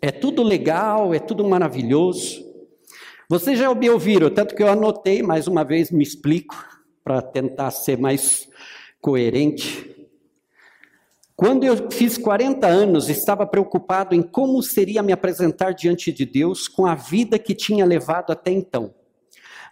[0.01, 2.45] É tudo legal, é tudo maravilhoso.
[3.29, 6.55] Vocês já me ouviram, tanto que eu anotei, mais uma vez me explico,
[7.03, 8.47] para tentar ser mais
[9.01, 9.95] coerente.
[11.35, 16.67] Quando eu fiz 40 anos, estava preocupado em como seria me apresentar diante de Deus
[16.67, 18.93] com a vida que tinha levado até então.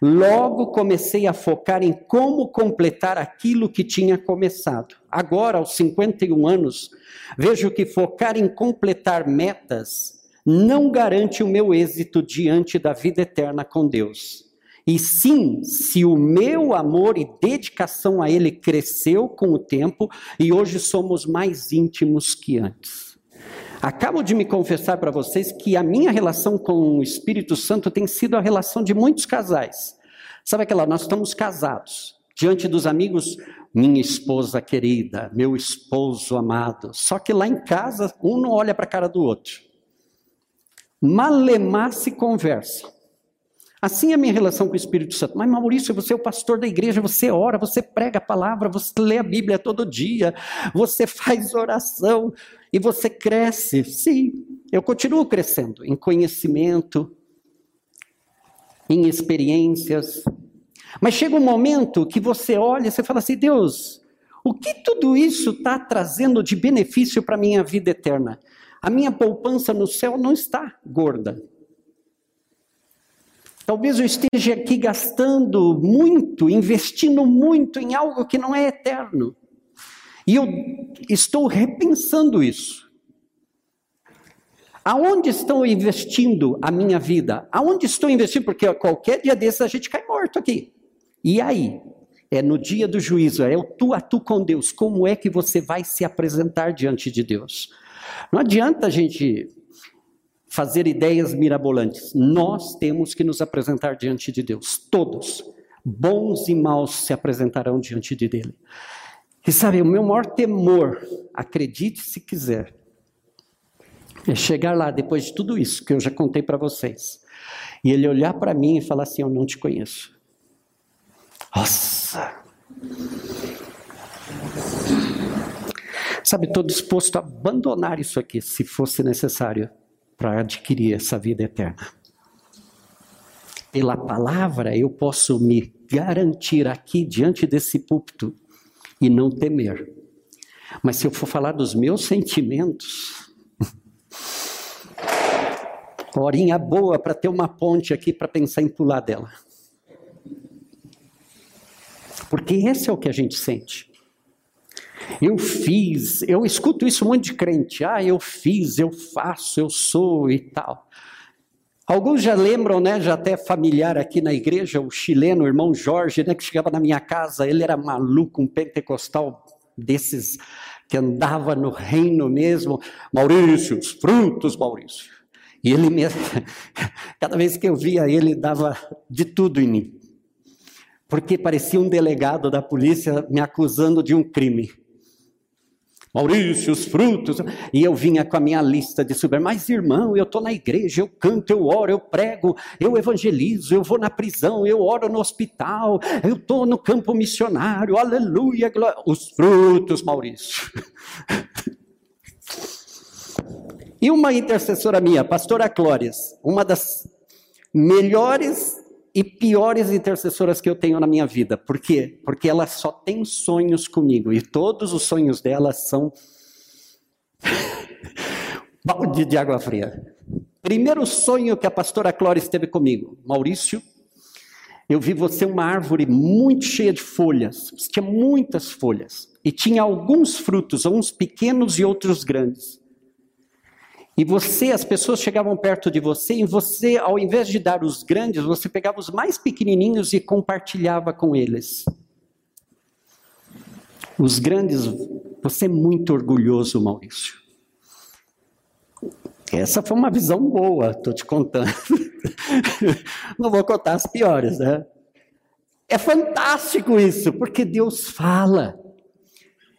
[0.00, 4.96] Logo comecei a focar em como completar aquilo que tinha começado.
[5.10, 6.90] Agora, aos 51 anos,
[7.38, 13.64] vejo que focar em completar metas não garante o meu êxito diante da vida eterna
[13.64, 14.46] com Deus.
[14.86, 20.52] E sim, se o meu amor e dedicação a Ele cresceu com o tempo e
[20.52, 23.05] hoje somos mais íntimos que antes.
[23.82, 28.06] Acabo de me confessar para vocês que a minha relação com o Espírito Santo tem
[28.06, 29.96] sido a relação de muitos casais.
[30.44, 33.36] Sabe aquela, nós estamos casados, diante dos amigos,
[33.74, 36.90] minha esposa querida, meu esposo amado.
[36.94, 39.60] Só que lá em casa, um não olha para a cara do outro.
[41.00, 42.95] Malemar se conversa.
[43.80, 45.36] Assim é a minha relação com o Espírito Santo.
[45.36, 48.92] Mas Maurício, você é o pastor da igreja, você ora, você prega a palavra, você
[48.98, 50.34] lê a Bíblia todo dia,
[50.74, 52.32] você faz oração
[52.72, 53.84] e você cresce.
[53.84, 54.32] Sim,
[54.72, 57.14] eu continuo crescendo em conhecimento,
[58.88, 60.24] em experiências.
[61.00, 64.00] Mas chega um momento que você olha e você fala assim: Deus,
[64.42, 68.38] o que tudo isso está trazendo de benefício para a minha vida eterna?
[68.80, 71.42] A minha poupança no céu não está gorda.
[73.66, 79.34] Talvez eu esteja aqui gastando muito, investindo muito em algo que não é eterno.
[80.24, 80.46] E eu
[81.08, 82.88] estou repensando isso.
[84.84, 87.48] Aonde estou investindo a minha vida?
[87.50, 88.44] Aonde estou investindo?
[88.44, 90.72] Porque qualquer dia desses a gente cai morto aqui.
[91.24, 91.80] E aí?
[92.30, 94.70] É no dia do juízo, é o tu a tu com Deus.
[94.70, 97.70] Como é que você vai se apresentar diante de Deus?
[98.32, 99.48] Não adianta a gente
[100.56, 102.14] fazer ideias mirabolantes.
[102.14, 105.44] Nós temos que nos apresentar diante de Deus, todos.
[105.84, 108.54] Bons e maus se apresentarão diante de Dele.
[109.46, 110.98] E sabe, o meu maior temor,
[111.34, 112.74] acredite se quiser,
[114.26, 117.20] é chegar lá depois de tudo isso que eu já contei para vocês,
[117.84, 120.18] e Ele olhar para mim e falar assim: Eu não te conheço.
[121.54, 122.34] Nossa!
[126.24, 129.70] Sabe, estou disposto a abandonar isso aqui, se fosse necessário
[130.16, 131.88] para adquirir essa vida eterna.
[133.70, 138.34] Pela palavra, eu posso me garantir aqui diante desse púlpito
[139.00, 139.92] e não temer.
[140.82, 143.30] Mas se eu for falar dos meus sentimentos,
[146.16, 149.30] horinha boa para ter uma ponte aqui para pensar em pular dela.
[152.30, 153.90] Porque esse é o que a gente sente.
[155.20, 157.84] Eu fiz, eu escuto isso muito de crente.
[157.84, 160.88] Ah, eu fiz, eu faço, eu sou e tal.
[161.86, 166.24] Alguns já lembram, né, já até familiar aqui na igreja, o chileno, o irmão Jorge,
[166.26, 169.44] né, que chegava na minha casa, ele era maluco, um pentecostal
[169.78, 170.36] desses
[170.88, 172.80] que andava no reino mesmo.
[173.12, 175.12] Maurício, os frutos, Maurício.
[175.62, 176.20] E ele mesmo,
[177.20, 178.76] cada vez que eu via ele, dava
[179.08, 180.00] de tudo em mim.
[181.08, 184.70] Porque parecia um delegado da polícia me acusando de um crime.
[186.16, 187.36] Maurício, os frutos.
[187.74, 189.38] E eu vinha com a minha lista de super.
[189.38, 193.82] Mas, irmão, eu estou na igreja, eu canto, eu oro, eu prego, eu evangelizo, eu
[193.82, 198.96] vou na prisão, eu oro no hospital, eu estou no campo missionário, aleluia, glória.
[199.06, 200.72] Os frutos, Maurício.
[204.00, 207.06] e uma intercessora minha, pastora Clóris, uma das
[207.74, 208.85] melhores
[209.16, 211.56] e piores intercessoras que eu tenho na minha vida.
[211.56, 212.20] Por quê?
[212.22, 216.12] Porque ela só tem sonhos comigo e todos os sonhos dela são
[218.84, 220.14] balde de água fria.
[220.60, 223.82] Primeiro sonho que a pastora Clóris teve comigo, Maurício,
[224.86, 230.36] eu vi você uma árvore muito cheia de folhas, tinha muitas folhas e tinha alguns
[230.36, 232.78] frutos, uns pequenos e outros grandes.
[234.16, 238.02] E você, as pessoas chegavam perto de você e você, ao invés de dar os
[238.02, 241.84] grandes, você pegava os mais pequenininhos e compartilhava com eles.
[244.18, 244.86] Os grandes,
[245.42, 247.34] você é muito orgulhoso, Maurício.
[249.52, 251.72] Essa foi uma visão boa, estou te contando.
[253.38, 254.86] Não vou contar as piores, né?
[255.86, 258.85] É fantástico isso, porque Deus fala.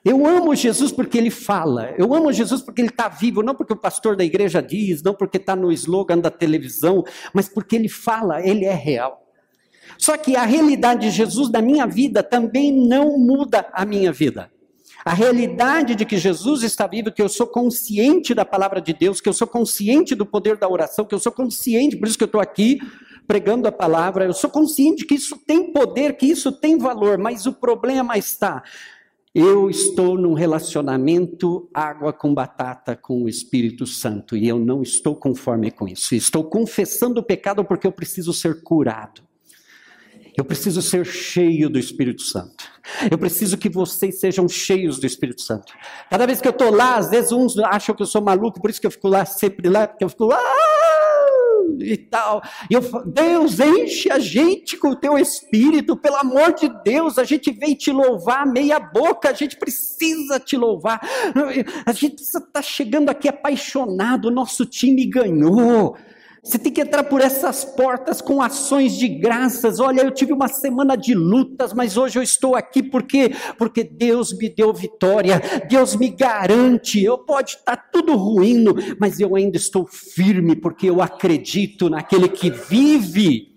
[0.07, 1.93] Eu amo Jesus porque ele fala.
[1.97, 5.13] Eu amo Jesus porque ele está vivo, não porque o pastor da igreja diz, não
[5.13, 7.03] porque está no slogan da televisão,
[7.33, 9.21] mas porque ele fala, ele é real.
[9.97, 14.49] Só que a realidade de Jesus na minha vida também não muda a minha vida.
[15.03, 19.19] A realidade de que Jesus está vivo, que eu sou consciente da palavra de Deus,
[19.19, 22.23] que eu sou consciente do poder da oração, que eu sou consciente, por isso que
[22.23, 22.79] eu estou aqui
[23.27, 27.45] pregando a palavra, eu sou consciente que isso tem poder, que isso tem valor, mas
[27.45, 28.63] o problema está
[29.34, 35.15] eu estou num relacionamento água com batata com o Espírito Santo e eu não estou
[35.15, 36.15] conforme com isso.
[36.15, 39.21] Estou confessando o pecado porque eu preciso ser curado.
[40.36, 42.63] Eu preciso ser cheio do Espírito Santo.
[43.09, 45.73] Eu preciso que vocês sejam cheios do Espírito Santo.
[46.09, 48.69] Cada vez que eu estou lá, às vezes uns acham que eu sou maluco, por
[48.69, 50.39] isso que eu fico lá sempre lá, porque eu fico lá.
[51.80, 52.41] E tal.
[52.70, 57.18] E eu falo, Deus, enche a gente com o teu espírito, pelo amor de Deus,
[57.18, 60.99] a gente vem te louvar meia boca, a gente precisa te louvar.
[61.86, 65.95] A gente está chegando aqui apaixonado, nosso time ganhou.
[66.47, 69.81] Você tem que entrar por essas portas com ações de graças.
[69.81, 74.31] Olha, eu tive uma semana de lutas, mas hoje eu estou aqui porque porque Deus
[74.31, 75.41] me deu vitória.
[75.67, 77.03] Deus me garante.
[77.03, 82.49] Eu pode estar tudo ruindo, mas eu ainda estou firme porque eu acredito naquele que
[82.49, 83.53] vive.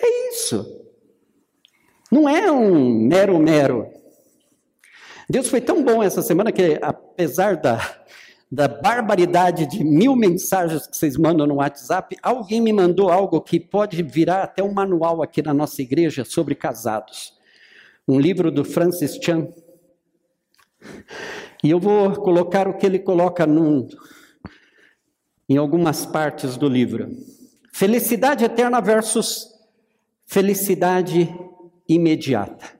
[0.00, 0.66] É isso.
[2.10, 3.86] Não é um mero mero.
[5.30, 7.78] Deus foi tão bom essa semana que apesar da
[8.50, 13.58] da barbaridade de mil mensagens que vocês mandam no WhatsApp, alguém me mandou algo que
[13.58, 17.34] pode virar até um manual aqui na nossa igreja sobre casados.
[18.06, 19.48] Um livro do Francis Chan.
[21.64, 23.88] E eu vou colocar o que ele coloca num,
[25.48, 27.10] em algumas partes do livro.
[27.72, 29.48] Felicidade eterna versus
[30.24, 31.28] felicidade
[31.88, 32.75] imediata.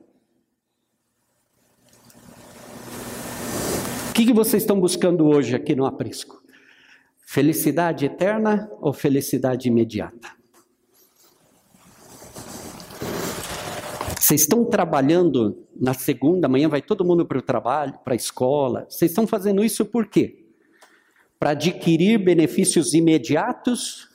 [4.16, 6.42] Que, que vocês estão buscando hoje aqui no aprisco?
[7.20, 10.30] Felicidade eterna ou felicidade imediata?
[14.18, 18.86] Vocês estão trabalhando na segunda, amanhã vai todo mundo para o trabalho, para a escola.
[18.88, 20.46] Vocês estão fazendo isso por quê?
[21.38, 24.08] Para adquirir benefícios imediatos?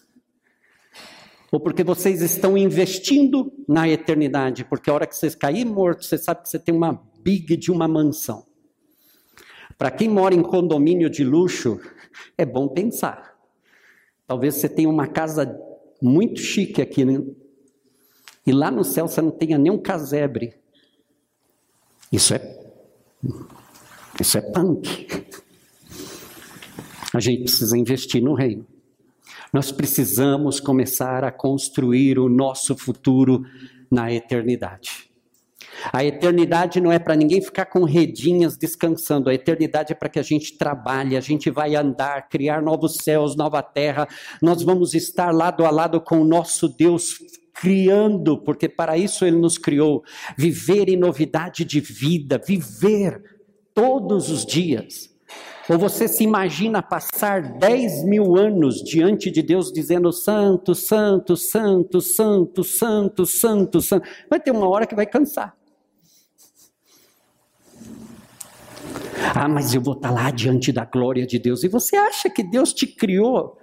[1.51, 4.65] Ou porque vocês estão investindo na eternidade?
[4.65, 7.71] Porque a hora que vocês cair morto, você sabe que você tem uma big de
[7.71, 8.49] uma mansão.
[9.81, 11.81] Para quem mora em condomínio de luxo,
[12.37, 13.35] é bom pensar.
[14.27, 15.59] Talvez você tenha uma casa
[15.99, 17.19] muito chique aqui, né?
[18.45, 20.53] e lá no céu você não tenha nem um casebre.
[22.11, 22.59] Isso é.
[24.19, 25.25] Isso é punk.
[27.11, 28.67] A gente precisa investir no reino.
[29.51, 33.43] Nós precisamos começar a construir o nosso futuro
[33.89, 35.10] na eternidade.
[35.91, 39.29] A eternidade não é para ninguém ficar com redinhas descansando.
[39.29, 43.35] A eternidade é para que a gente trabalhe, a gente vai andar, criar novos céus,
[43.35, 44.07] nova terra.
[44.41, 47.17] Nós vamos estar lado a lado com o nosso Deus
[47.53, 50.03] criando, porque para isso ele nos criou.
[50.37, 53.21] Viver em novidade de vida, viver
[53.73, 55.09] todos os dias.
[55.69, 62.01] Ou você se imagina passar 10 mil anos diante de Deus dizendo santo, santo, santo,
[62.01, 64.07] santo, santo, santo, santo.
[64.29, 65.55] Vai ter uma hora que vai cansar.
[69.35, 71.63] Ah, mas eu vou estar lá diante da glória de Deus.
[71.63, 73.57] E você acha que Deus te criou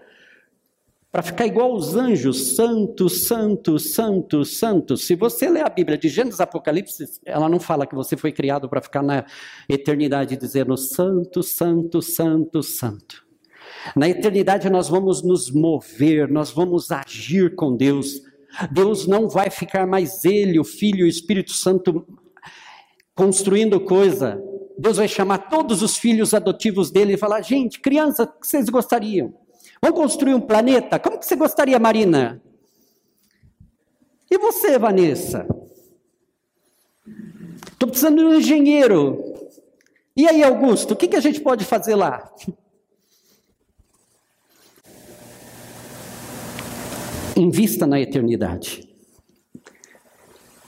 [1.10, 4.96] para ficar igual aos anjos, santo, santo, santo, santo?
[4.96, 8.68] Se você ler a Bíblia de Gênesis Apocalipse, ela não fala que você foi criado
[8.68, 9.24] para ficar na
[9.68, 13.26] eternidade dizendo santo, santo, santo, santo.
[13.96, 18.22] Na eternidade nós vamos nos mover, nós vamos agir com Deus.
[18.70, 22.06] Deus não vai ficar mais Ele, o Filho e o Espírito Santo
[23.14, 24.40] construindo coisa.
[24.78, 28.68] Deus vai chamar todos os filhos adotivos dele e falar: gente, criança, o que vocês
[28.68, 29.34] gostariam?
[29.82, 31.00] Vamos construir um planeta?
[31.00, 32.40] Como que você gostaria, Marina?
[34.30, 35.48] E você, Vanessa?
[37.72, 39.34] Estou precisando de um engenheiro.
[40.16, 42.32] E aí, Augusto, o que, que a gente pode fazer lá?
[47.36, 48.88] Invista na eternidade.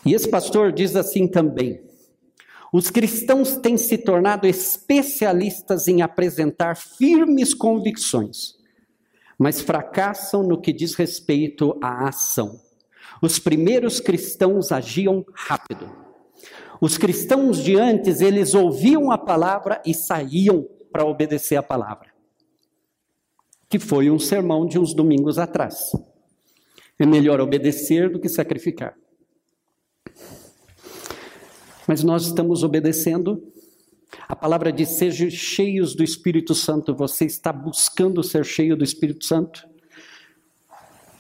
[0.04, 1.89] E esse pastor diz assim também:
[2.72, 8.54] os cristãos têm se tornado especialistas em apresentar firmes convicções,
[9.36, 12.60] mas fracassam no que diz respeito à ação.
[13.20, 15.90] Os primeiros cristãos agiam rápido.
[16.80, 22.10] Os cristãos de antes, eles ouviam a palavra e saíam para obedecer a palavra.
[23.68, 25.90] Que foi um sermão de uns domingos atrás.
[26.98, 28.94] É melhor obedecer do que sacrificar
[31.91, 33.43] mas nós estamos obedecendo.
[34.28, 36.95] A palavra diz: sejam cheios do Espírito Santo.
[36.95, 39.68] Você está buscando ser cheio do Espírito Santo?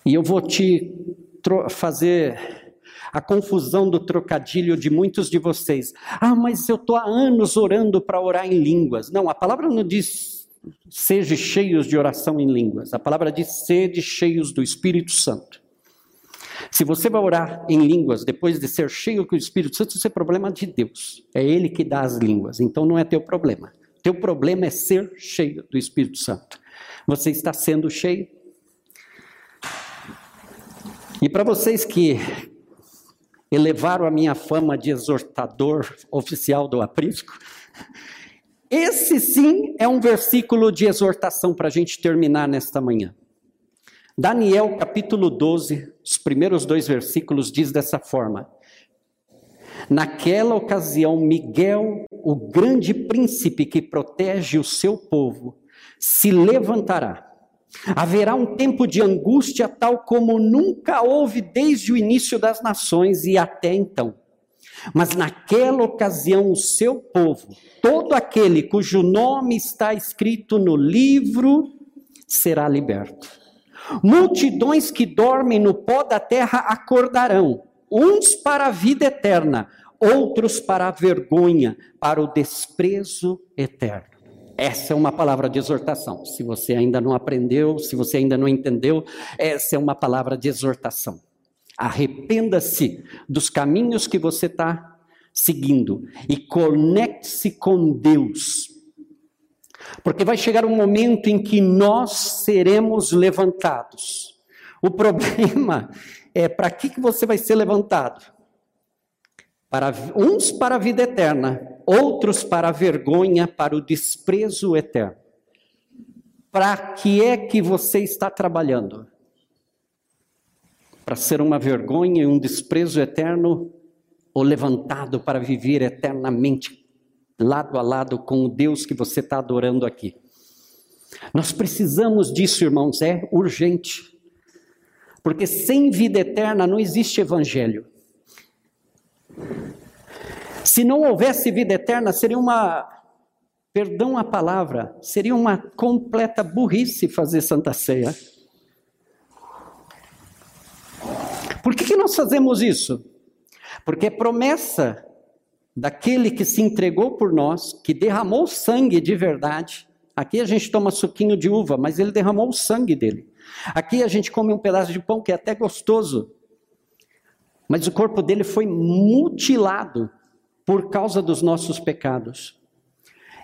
[0.06, 0.94] E eu vou te
[1.70, 2.38] fazer
[3.12, 5.92] a confusão do trocadilho de muitos de vocês.
[6.20, 9.10] Ah, mas eu estou há anos orando para orar em línguas.
[9.10, 10.48] Não, a palavra não diz
[10.88, 12.94] seja cheios de oração em línguas.
[12.94, 15.59] A palavra diz sede cheios do Espírito Santo.
[16.70, 20.06] Se você vai orar em línguas depois de ser cheio com o Espírito Santo, isso
[20.06, 21.24] é problema de Deus.
[21.34, 23.72] É Ele que dá as línguas, então não é teu problema.
[24.02, 26.58] Teu problema é ser cheio do Espírito Santo.
[27.06, 28.26] Você está sendo cheio?
[31.20, 32.18] E para vocês que
[33.50, 37.38] elevaram a minha fama de exortador oficial do aprisco,
[38.70, 43.14] esse sim é um versículo de exortação para a gente terminar nesta manhã.
[44.18, 48.50] Daniel capítulo 12, os primeiros dois versículos diz dessa forma:
[49.88, 55.58] Naquela ocasião, Miguel, o grande príncipe que protege o seu povo,
[55.98, 57.26] se levantará.
[57.94, 63.38] Haverá um tempo de angústia tal como nunca houve desde o início das nações e
[63.38, 64.16] até então.
[64.92, 67.48] Mas naquela ocasião, o seu povo,
[67.80, 71.72] todo aquele cujo nome está escrito no livro,
[72.26, 73.39] será liberto.
[74.02, 79.68] Multidões que dormem no pó da terra acordarão, uns para a vida eterna,
[79.98, 84.10] outros para a vergonha, para o desprezo eterno.
[84.56, 86.24] Essa é uma palavra de exortação.
[86.26, 89.04] Se você ainda não aprendeu, se você ainda não entendeu,
[89.38, 91.18] essa é uma palavra de exortação.
[91.78, 94.98] Arrependa-se dos caminhos que você está
[95.32, 98.69] seguindo e conecte-se com Deus.
[100.02, 102.12] Porque vai chegar um momento em que nós
[102.44, 104.40] seremos levantados.
[104.82, 105.90] O problema
[106.34, 108.24] é para que, que você vai ser levantado?
[109.68, 115.16] Para, uns para a vida eterna, outros para a vergonha, para o desprezo eterno.
[116.50, 119.06] Para que é que você está trabalhando?
[121.04, 123.72] Para ser uma vergonha e um desprezo eterno,
[124.34, 126.79] ou levantado para viver eternamente
[127.40, 130.16] lado a lado com o Deus que você está adorando aqui?
[131.34, 134.16] Nós precisamos disso, irmãos, é urgente.
[135.22, 137.86] Porque sem vida eterna não existe evangelho.
[140.64, 142.88] Se não houvesse vida eterna, seria uma,
[143.72, 148.14] perdão a palavra, seria uma completa burrice fazer Santa Ceia.
[151.62, 153.04] Por que, que nós fazemos isso?
[153.84, 155.04] Porque é promessa
[155.76, 159.88] daquele que se entregou por nós, que derramou sangue de verdade.
[160.14, 163.28] Aqui a gente toma suquinho de uva, mas ele derramou o sangue dele.
[163.74, 166.32] Aqui a gente come um pedaço de pão que é até gostoso,
[167.68, 170.10] mas o corpo dele foi mutilado
[170.66, 172.60] por causa dos nossos pecados.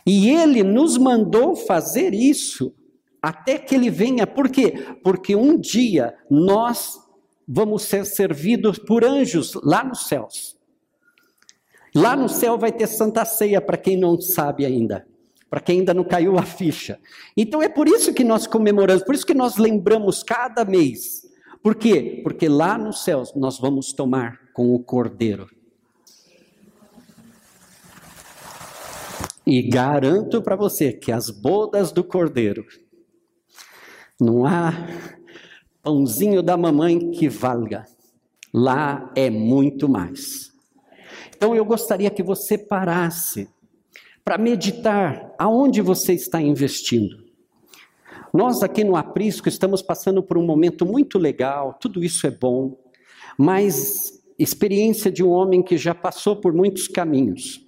[0.07, 2.75] E ele nos mandou fazer isso
[3.21, 4.27] até que ele venha.
[4.27, 4.73] Por quê?
[5.03, 6.99] Porque um dia nós
[7.47, 10.56] vamos ser servidos por anjos lá nos céus.
[11.97, 15.05] Lá no céu vai ter santa ceia para quem não sabe ainda,
[15.51, 17.01] para quem ainda não caiu a ficha.
[17.37, 21.27] Então é por isso que nós comemoramos, por isso que nós lembramos cada mês
[21.67, 22.21] por quê?
[22.23, 25.51] Porque lá nos céus nós vamos tomar com o Cordeiro.
[29.45, 32.65] E garanto para você que as bodas do Cordeiro
[34.21, 34.73] não há
[35.83, 37.85] pãozinho da mamãe que valga.
[38.55, 40.46] Lá é muito mais.
[41.37, 43.47] Então eu gostaria que você parasse
[44.25, 47.27] para meditar aonde você está investindo.
[48.33, 52.77] Nós aqui no Aprisco estamos passando por um momento muito legal, tudo isso é bom,
[53.37, 57.67] mas experiência de um homem que já passou por muitos caminhos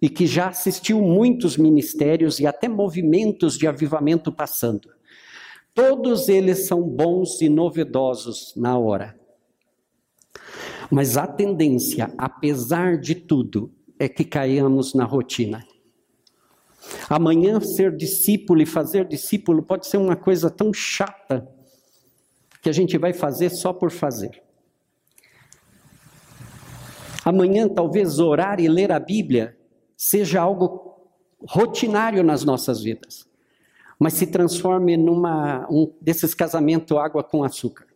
[0.00, 4.88] e que já assistiu muitos ministérios e até movimentos de avivamento passando.
[5.74, 9.19] Todos eles são bons e novedosos na hora.
[10.90, 15.64] Mas a tendência, apesar de tudo, é que caiamos na rotina.
[17.08, 21.46] Amanhã ser discípulo e fazer discípulo pode ser uma coisa tão chata
[22.62, 24.42] que a gente vai fazer só por fazer.
[27.24, 29.56] Amanhã talvez orar e ler a Bíblia
[29.96, 31.10] seja algo
[31.46, 33.28] rotinário nas nossas vidas,
[33.98, 37.89] mas se transforme numa um desses casamentos água com açúcar.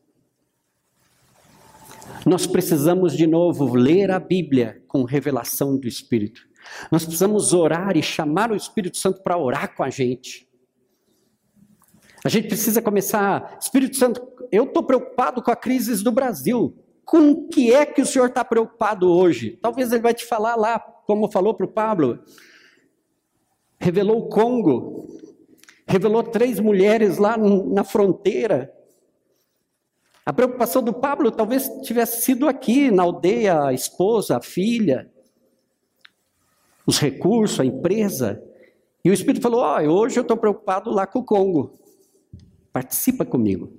[2.26, 6.48] Nós precisamos de novo ler a Bíblia com revelação do Espírito.
[6.90, 10.48] Nós precisamos orar e chamar o Espírito Santo para orar com a gente.
[12.24, 16.74] A gente precisa começar, Espírito Santo, eu estou preocupado com a crise do Brasil.
[17.04, 19.58] Com o que é que o Senhor está preocupado hoje?
[19.60, 22.20] Talvez ele vai te falar lá, como falou para o Pablo.
[23.78, 25.06] Revelou o Congo,
[25.86, 28.72] revelou três mulheres lá na fronteira.
[30.24, 35.10] A preocupação do Pablo talvez tivesse sido aqui, na aldeia, a esposa, a filha
[36.86, 38.42] os recursos, a empresa.
[39.04, 41.78] E o Espírito falou: oh, hoje eu estou preocupado lá com o Congo.
[42.72, 43.72] Participa comigo.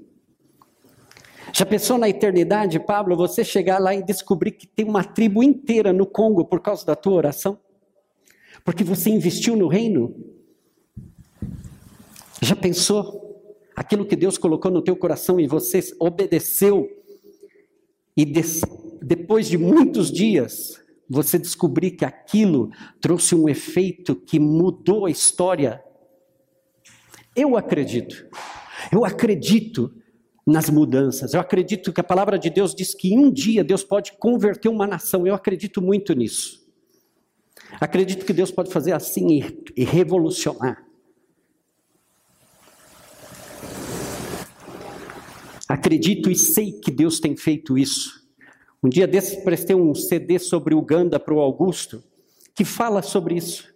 [1.54, 5.94] Já pensou na eternidade, Pablo, você chegar lá e descobrir que tem uma tribo inteira
[5.94, 7.60] no Congo por causa da tua oração?
[8.64, 10.16] Porque você investiu no reino?
[12.42, 13.25] Já pensou?
[13.76, 16.88] Aquilo que Deus colocou no teu coração e você obedeceu,
[18.16, 18.62] e des,
[19.02, 22.72] depois de muitos dias, você descobrir que aquilo
[23.02, 25.84] trouxe um efeito que mudou a história.
[27.36, 28.26] Eu acredito,
[28.92, 29.94] eu acredito
[30.46, 31.34] nas mudanças.
[31.34, 34.86] Eu acredito que a palavra de Deus diz que um dia Deus pode converter uma
[34.86, 35.26] nação.
[35.26, 36.64] Eu acredito muito nisso.
[37.82, 39.44] Acredito que Deus pode fazer assim
[39.76, 40.85] e revolucionar.
[45.68, 48.24] Acredito e sei que Deus tem feito isso.
[48.84, 52.04] Um dia desses prestei um CD sobre Uganda para o Augusto,
[52.54, 53.74] que fala sobre isso.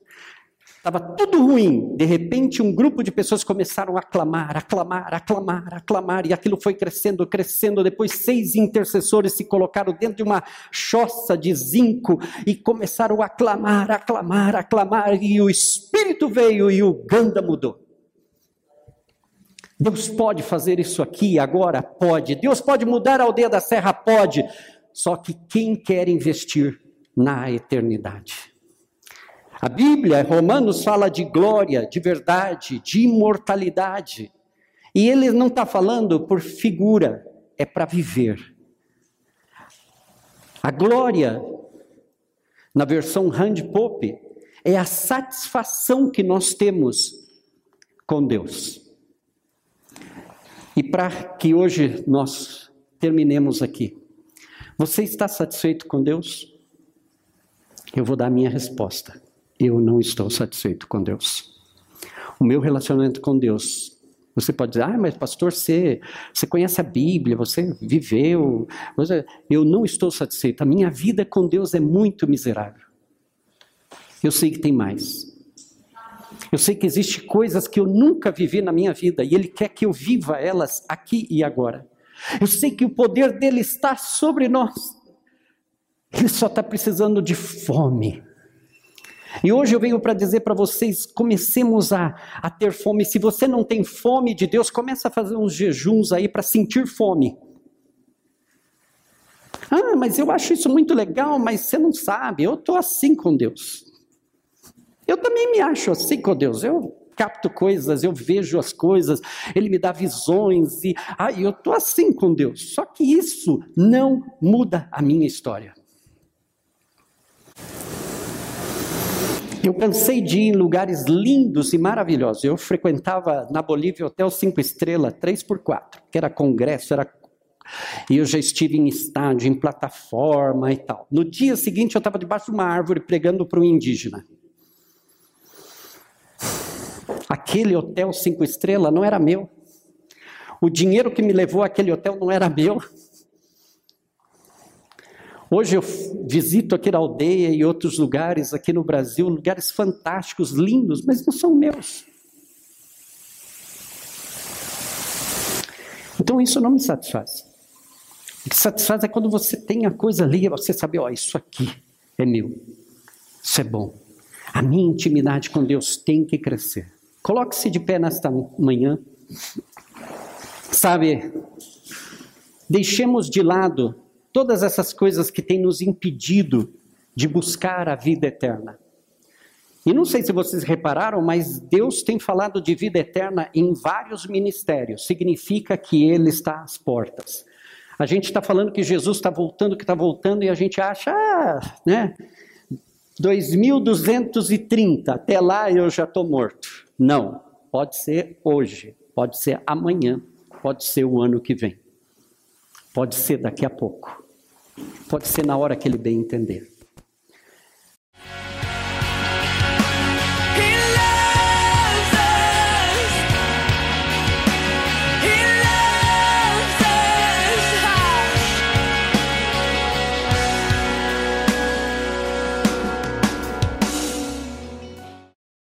[0.78, 1.96] Estava tudo ruim.
[1.98, 6.26] De repente, um grupo de pessoas começaram a clamar, a clamar, a clamar, a clamar,
[6.28, 7.84] e aquilo foi crescendo, crescendo.
[7.84, 13.92] Depois, seis intercessores se colocaram dentro de uma choça de zinco e começaram a clamar,
[13.92, 17.89] a clamar, a clamar, e o Espírito veio e Uganda mudou.
[19.80, 21.82] Deus pode fazer isso aqui agora?
[21.82, 22.36] Pode.
[22.36, 23.94] Deus pode mudar a aldeia da serra?
[23.94, 24.44] Pode.
[24.92, 26.82] Só que quem quer investir
[27.16, 28.54] na eternidade?
[29.62, 34.32] A Bíblia, Romanos, fala de glória, de verdade, de imortalidade.
[34.94, 37.26] E ele não está falando por figura,
[37.58, 38.54] é para viver.
[40.62, 41.42] A glória,
[42.76, 44.20] na versão Hand Pope,
[44.64, 47.14] é a satisfação que nós temos
[48.06, 48.89] com Deus.
[50.80, 53.98] E para que hoje nós terminemos aqui,
[54.78, 56.54] você está satisfeito com Deus?
[57.94, 59.22] Eu vou dar a minha resposta
[59.60, 61.54] eu não estou satisfeito com Deus.
[62.40, 63.98] O meu relacionamento com Deus.
[64.34, 66.00] Você pode dizer, ah, mas pastor, você,
[66.34, 68.66] você conhece a Bíblia, você viveu.
[68.96, 69.26] Você...
[69.50, 70.62] Eu não estou satisfeito.
[70.62, 72.88] A minha vida com Deus é muito miserável.
[74.24, 75.38] Eu sei que tem mais.
[76.52, 79.70] Eu sei que existem coisas que eu nunca vivi na minha vida e Ele quer
[79.70, 81.88] que eu viva elas aqui e agora.
[82.40, 84.74] Eu sei que o poder dele está sobre nós.
[86.12, 88.24] Ele só está precisando de fome
[89.44, 93.06] e hoje eu venho para dizer para vocês, comecemos a, a ter fome.
[93.06, 96.88] Se você não tem fome de Deus, começa a fazer uns jejuns aí para sentir
[96.88, 97.38] fome.
[99.70, 103.36] Ah, mas eu acho isso muito legal, mas você não sabe, eu estou assim com
[103.36, 103.86] Deus.
[105.10, 106.64] Eu também me acho assim com Deus.
[106.64, 109.20] Eu capto coisas, eu vejo as coisas,
[109.56, 112.76] Ele me dá visões e ah, eu estou assim com Deus.
[112.76, 115.74] Só que isso não muda a minha história.
[119.64, 122.44] Eu cansei de ir em lugares lindos e maravilhosos.
[122.44, 127.12] Eu frequentava na Bolívia hotel cinco estrelas, três por quatro, que era congresso, era
[128.10, 131.08] e eu já estive em estádio, em plataforma e tal.
[131.12, 134.24] No dia seguinte eu estava debaixo de uma árvore pregando para um indígena.
[137.30, 139.48] Aquele hotel cinco estrelas não era meu.
[140.60, 142.82] O dinheiro que me levou àquele hotel não era meu.
[145.52, 145.82] Hoje eu
[146.28, 151.32] visito aqui na aldeia e outros lugares aqui no Brasil, lugares fantásticos, lindos, mas não
[151.32, 152.06] são meus.
[156.20, 157.46] Então isso não me satisfaz.
[158.46, 161.10] O que satisfaz é quando você tem a coisa ali e você sabe, ó, oh,
[161.10, 161.72] isso aqui
[162.18, 162.60] é meu.
[163.44, 163.96] Isso é bom.
[164.54, 166.99] A minha intimidade com Deus tem que crescer.
[167.22, 168.98] Coloque-se de pé nesta manhã.
[170.72, 171.32] Sabe,
[172.70, 173.96] deixemos de lado
[174.32, 176.74] todas essas coisas que têm nos impedido
[177.16, 178.80] de buscar a vida eterna.
[179.86, 184.28] E não sei se vocês repararam, mas Deus tem falado de vida eterna em vários
[184.28, 185.06] ministérios.
[185.06, 187.46] Significa que Ele está às portas.
[187.98, 191.12] A gente está falando que Jesus está voltando, que está voltando, e a gente acha,
[191.12, 192.14] ah, né?
[193.20, 196.89] 2230, até lá eu já estou morto.
[197.00, 197.42] Não,
[197.72, 200.22] pode ser hoje, pode ser amanhã,
[200.62, 201.80] pode ser o ano que vem.
[202.94, 204.22] Pode ser daqui a pouco.
[205.08, 206.70] Pode ser na hora que ele bem entender.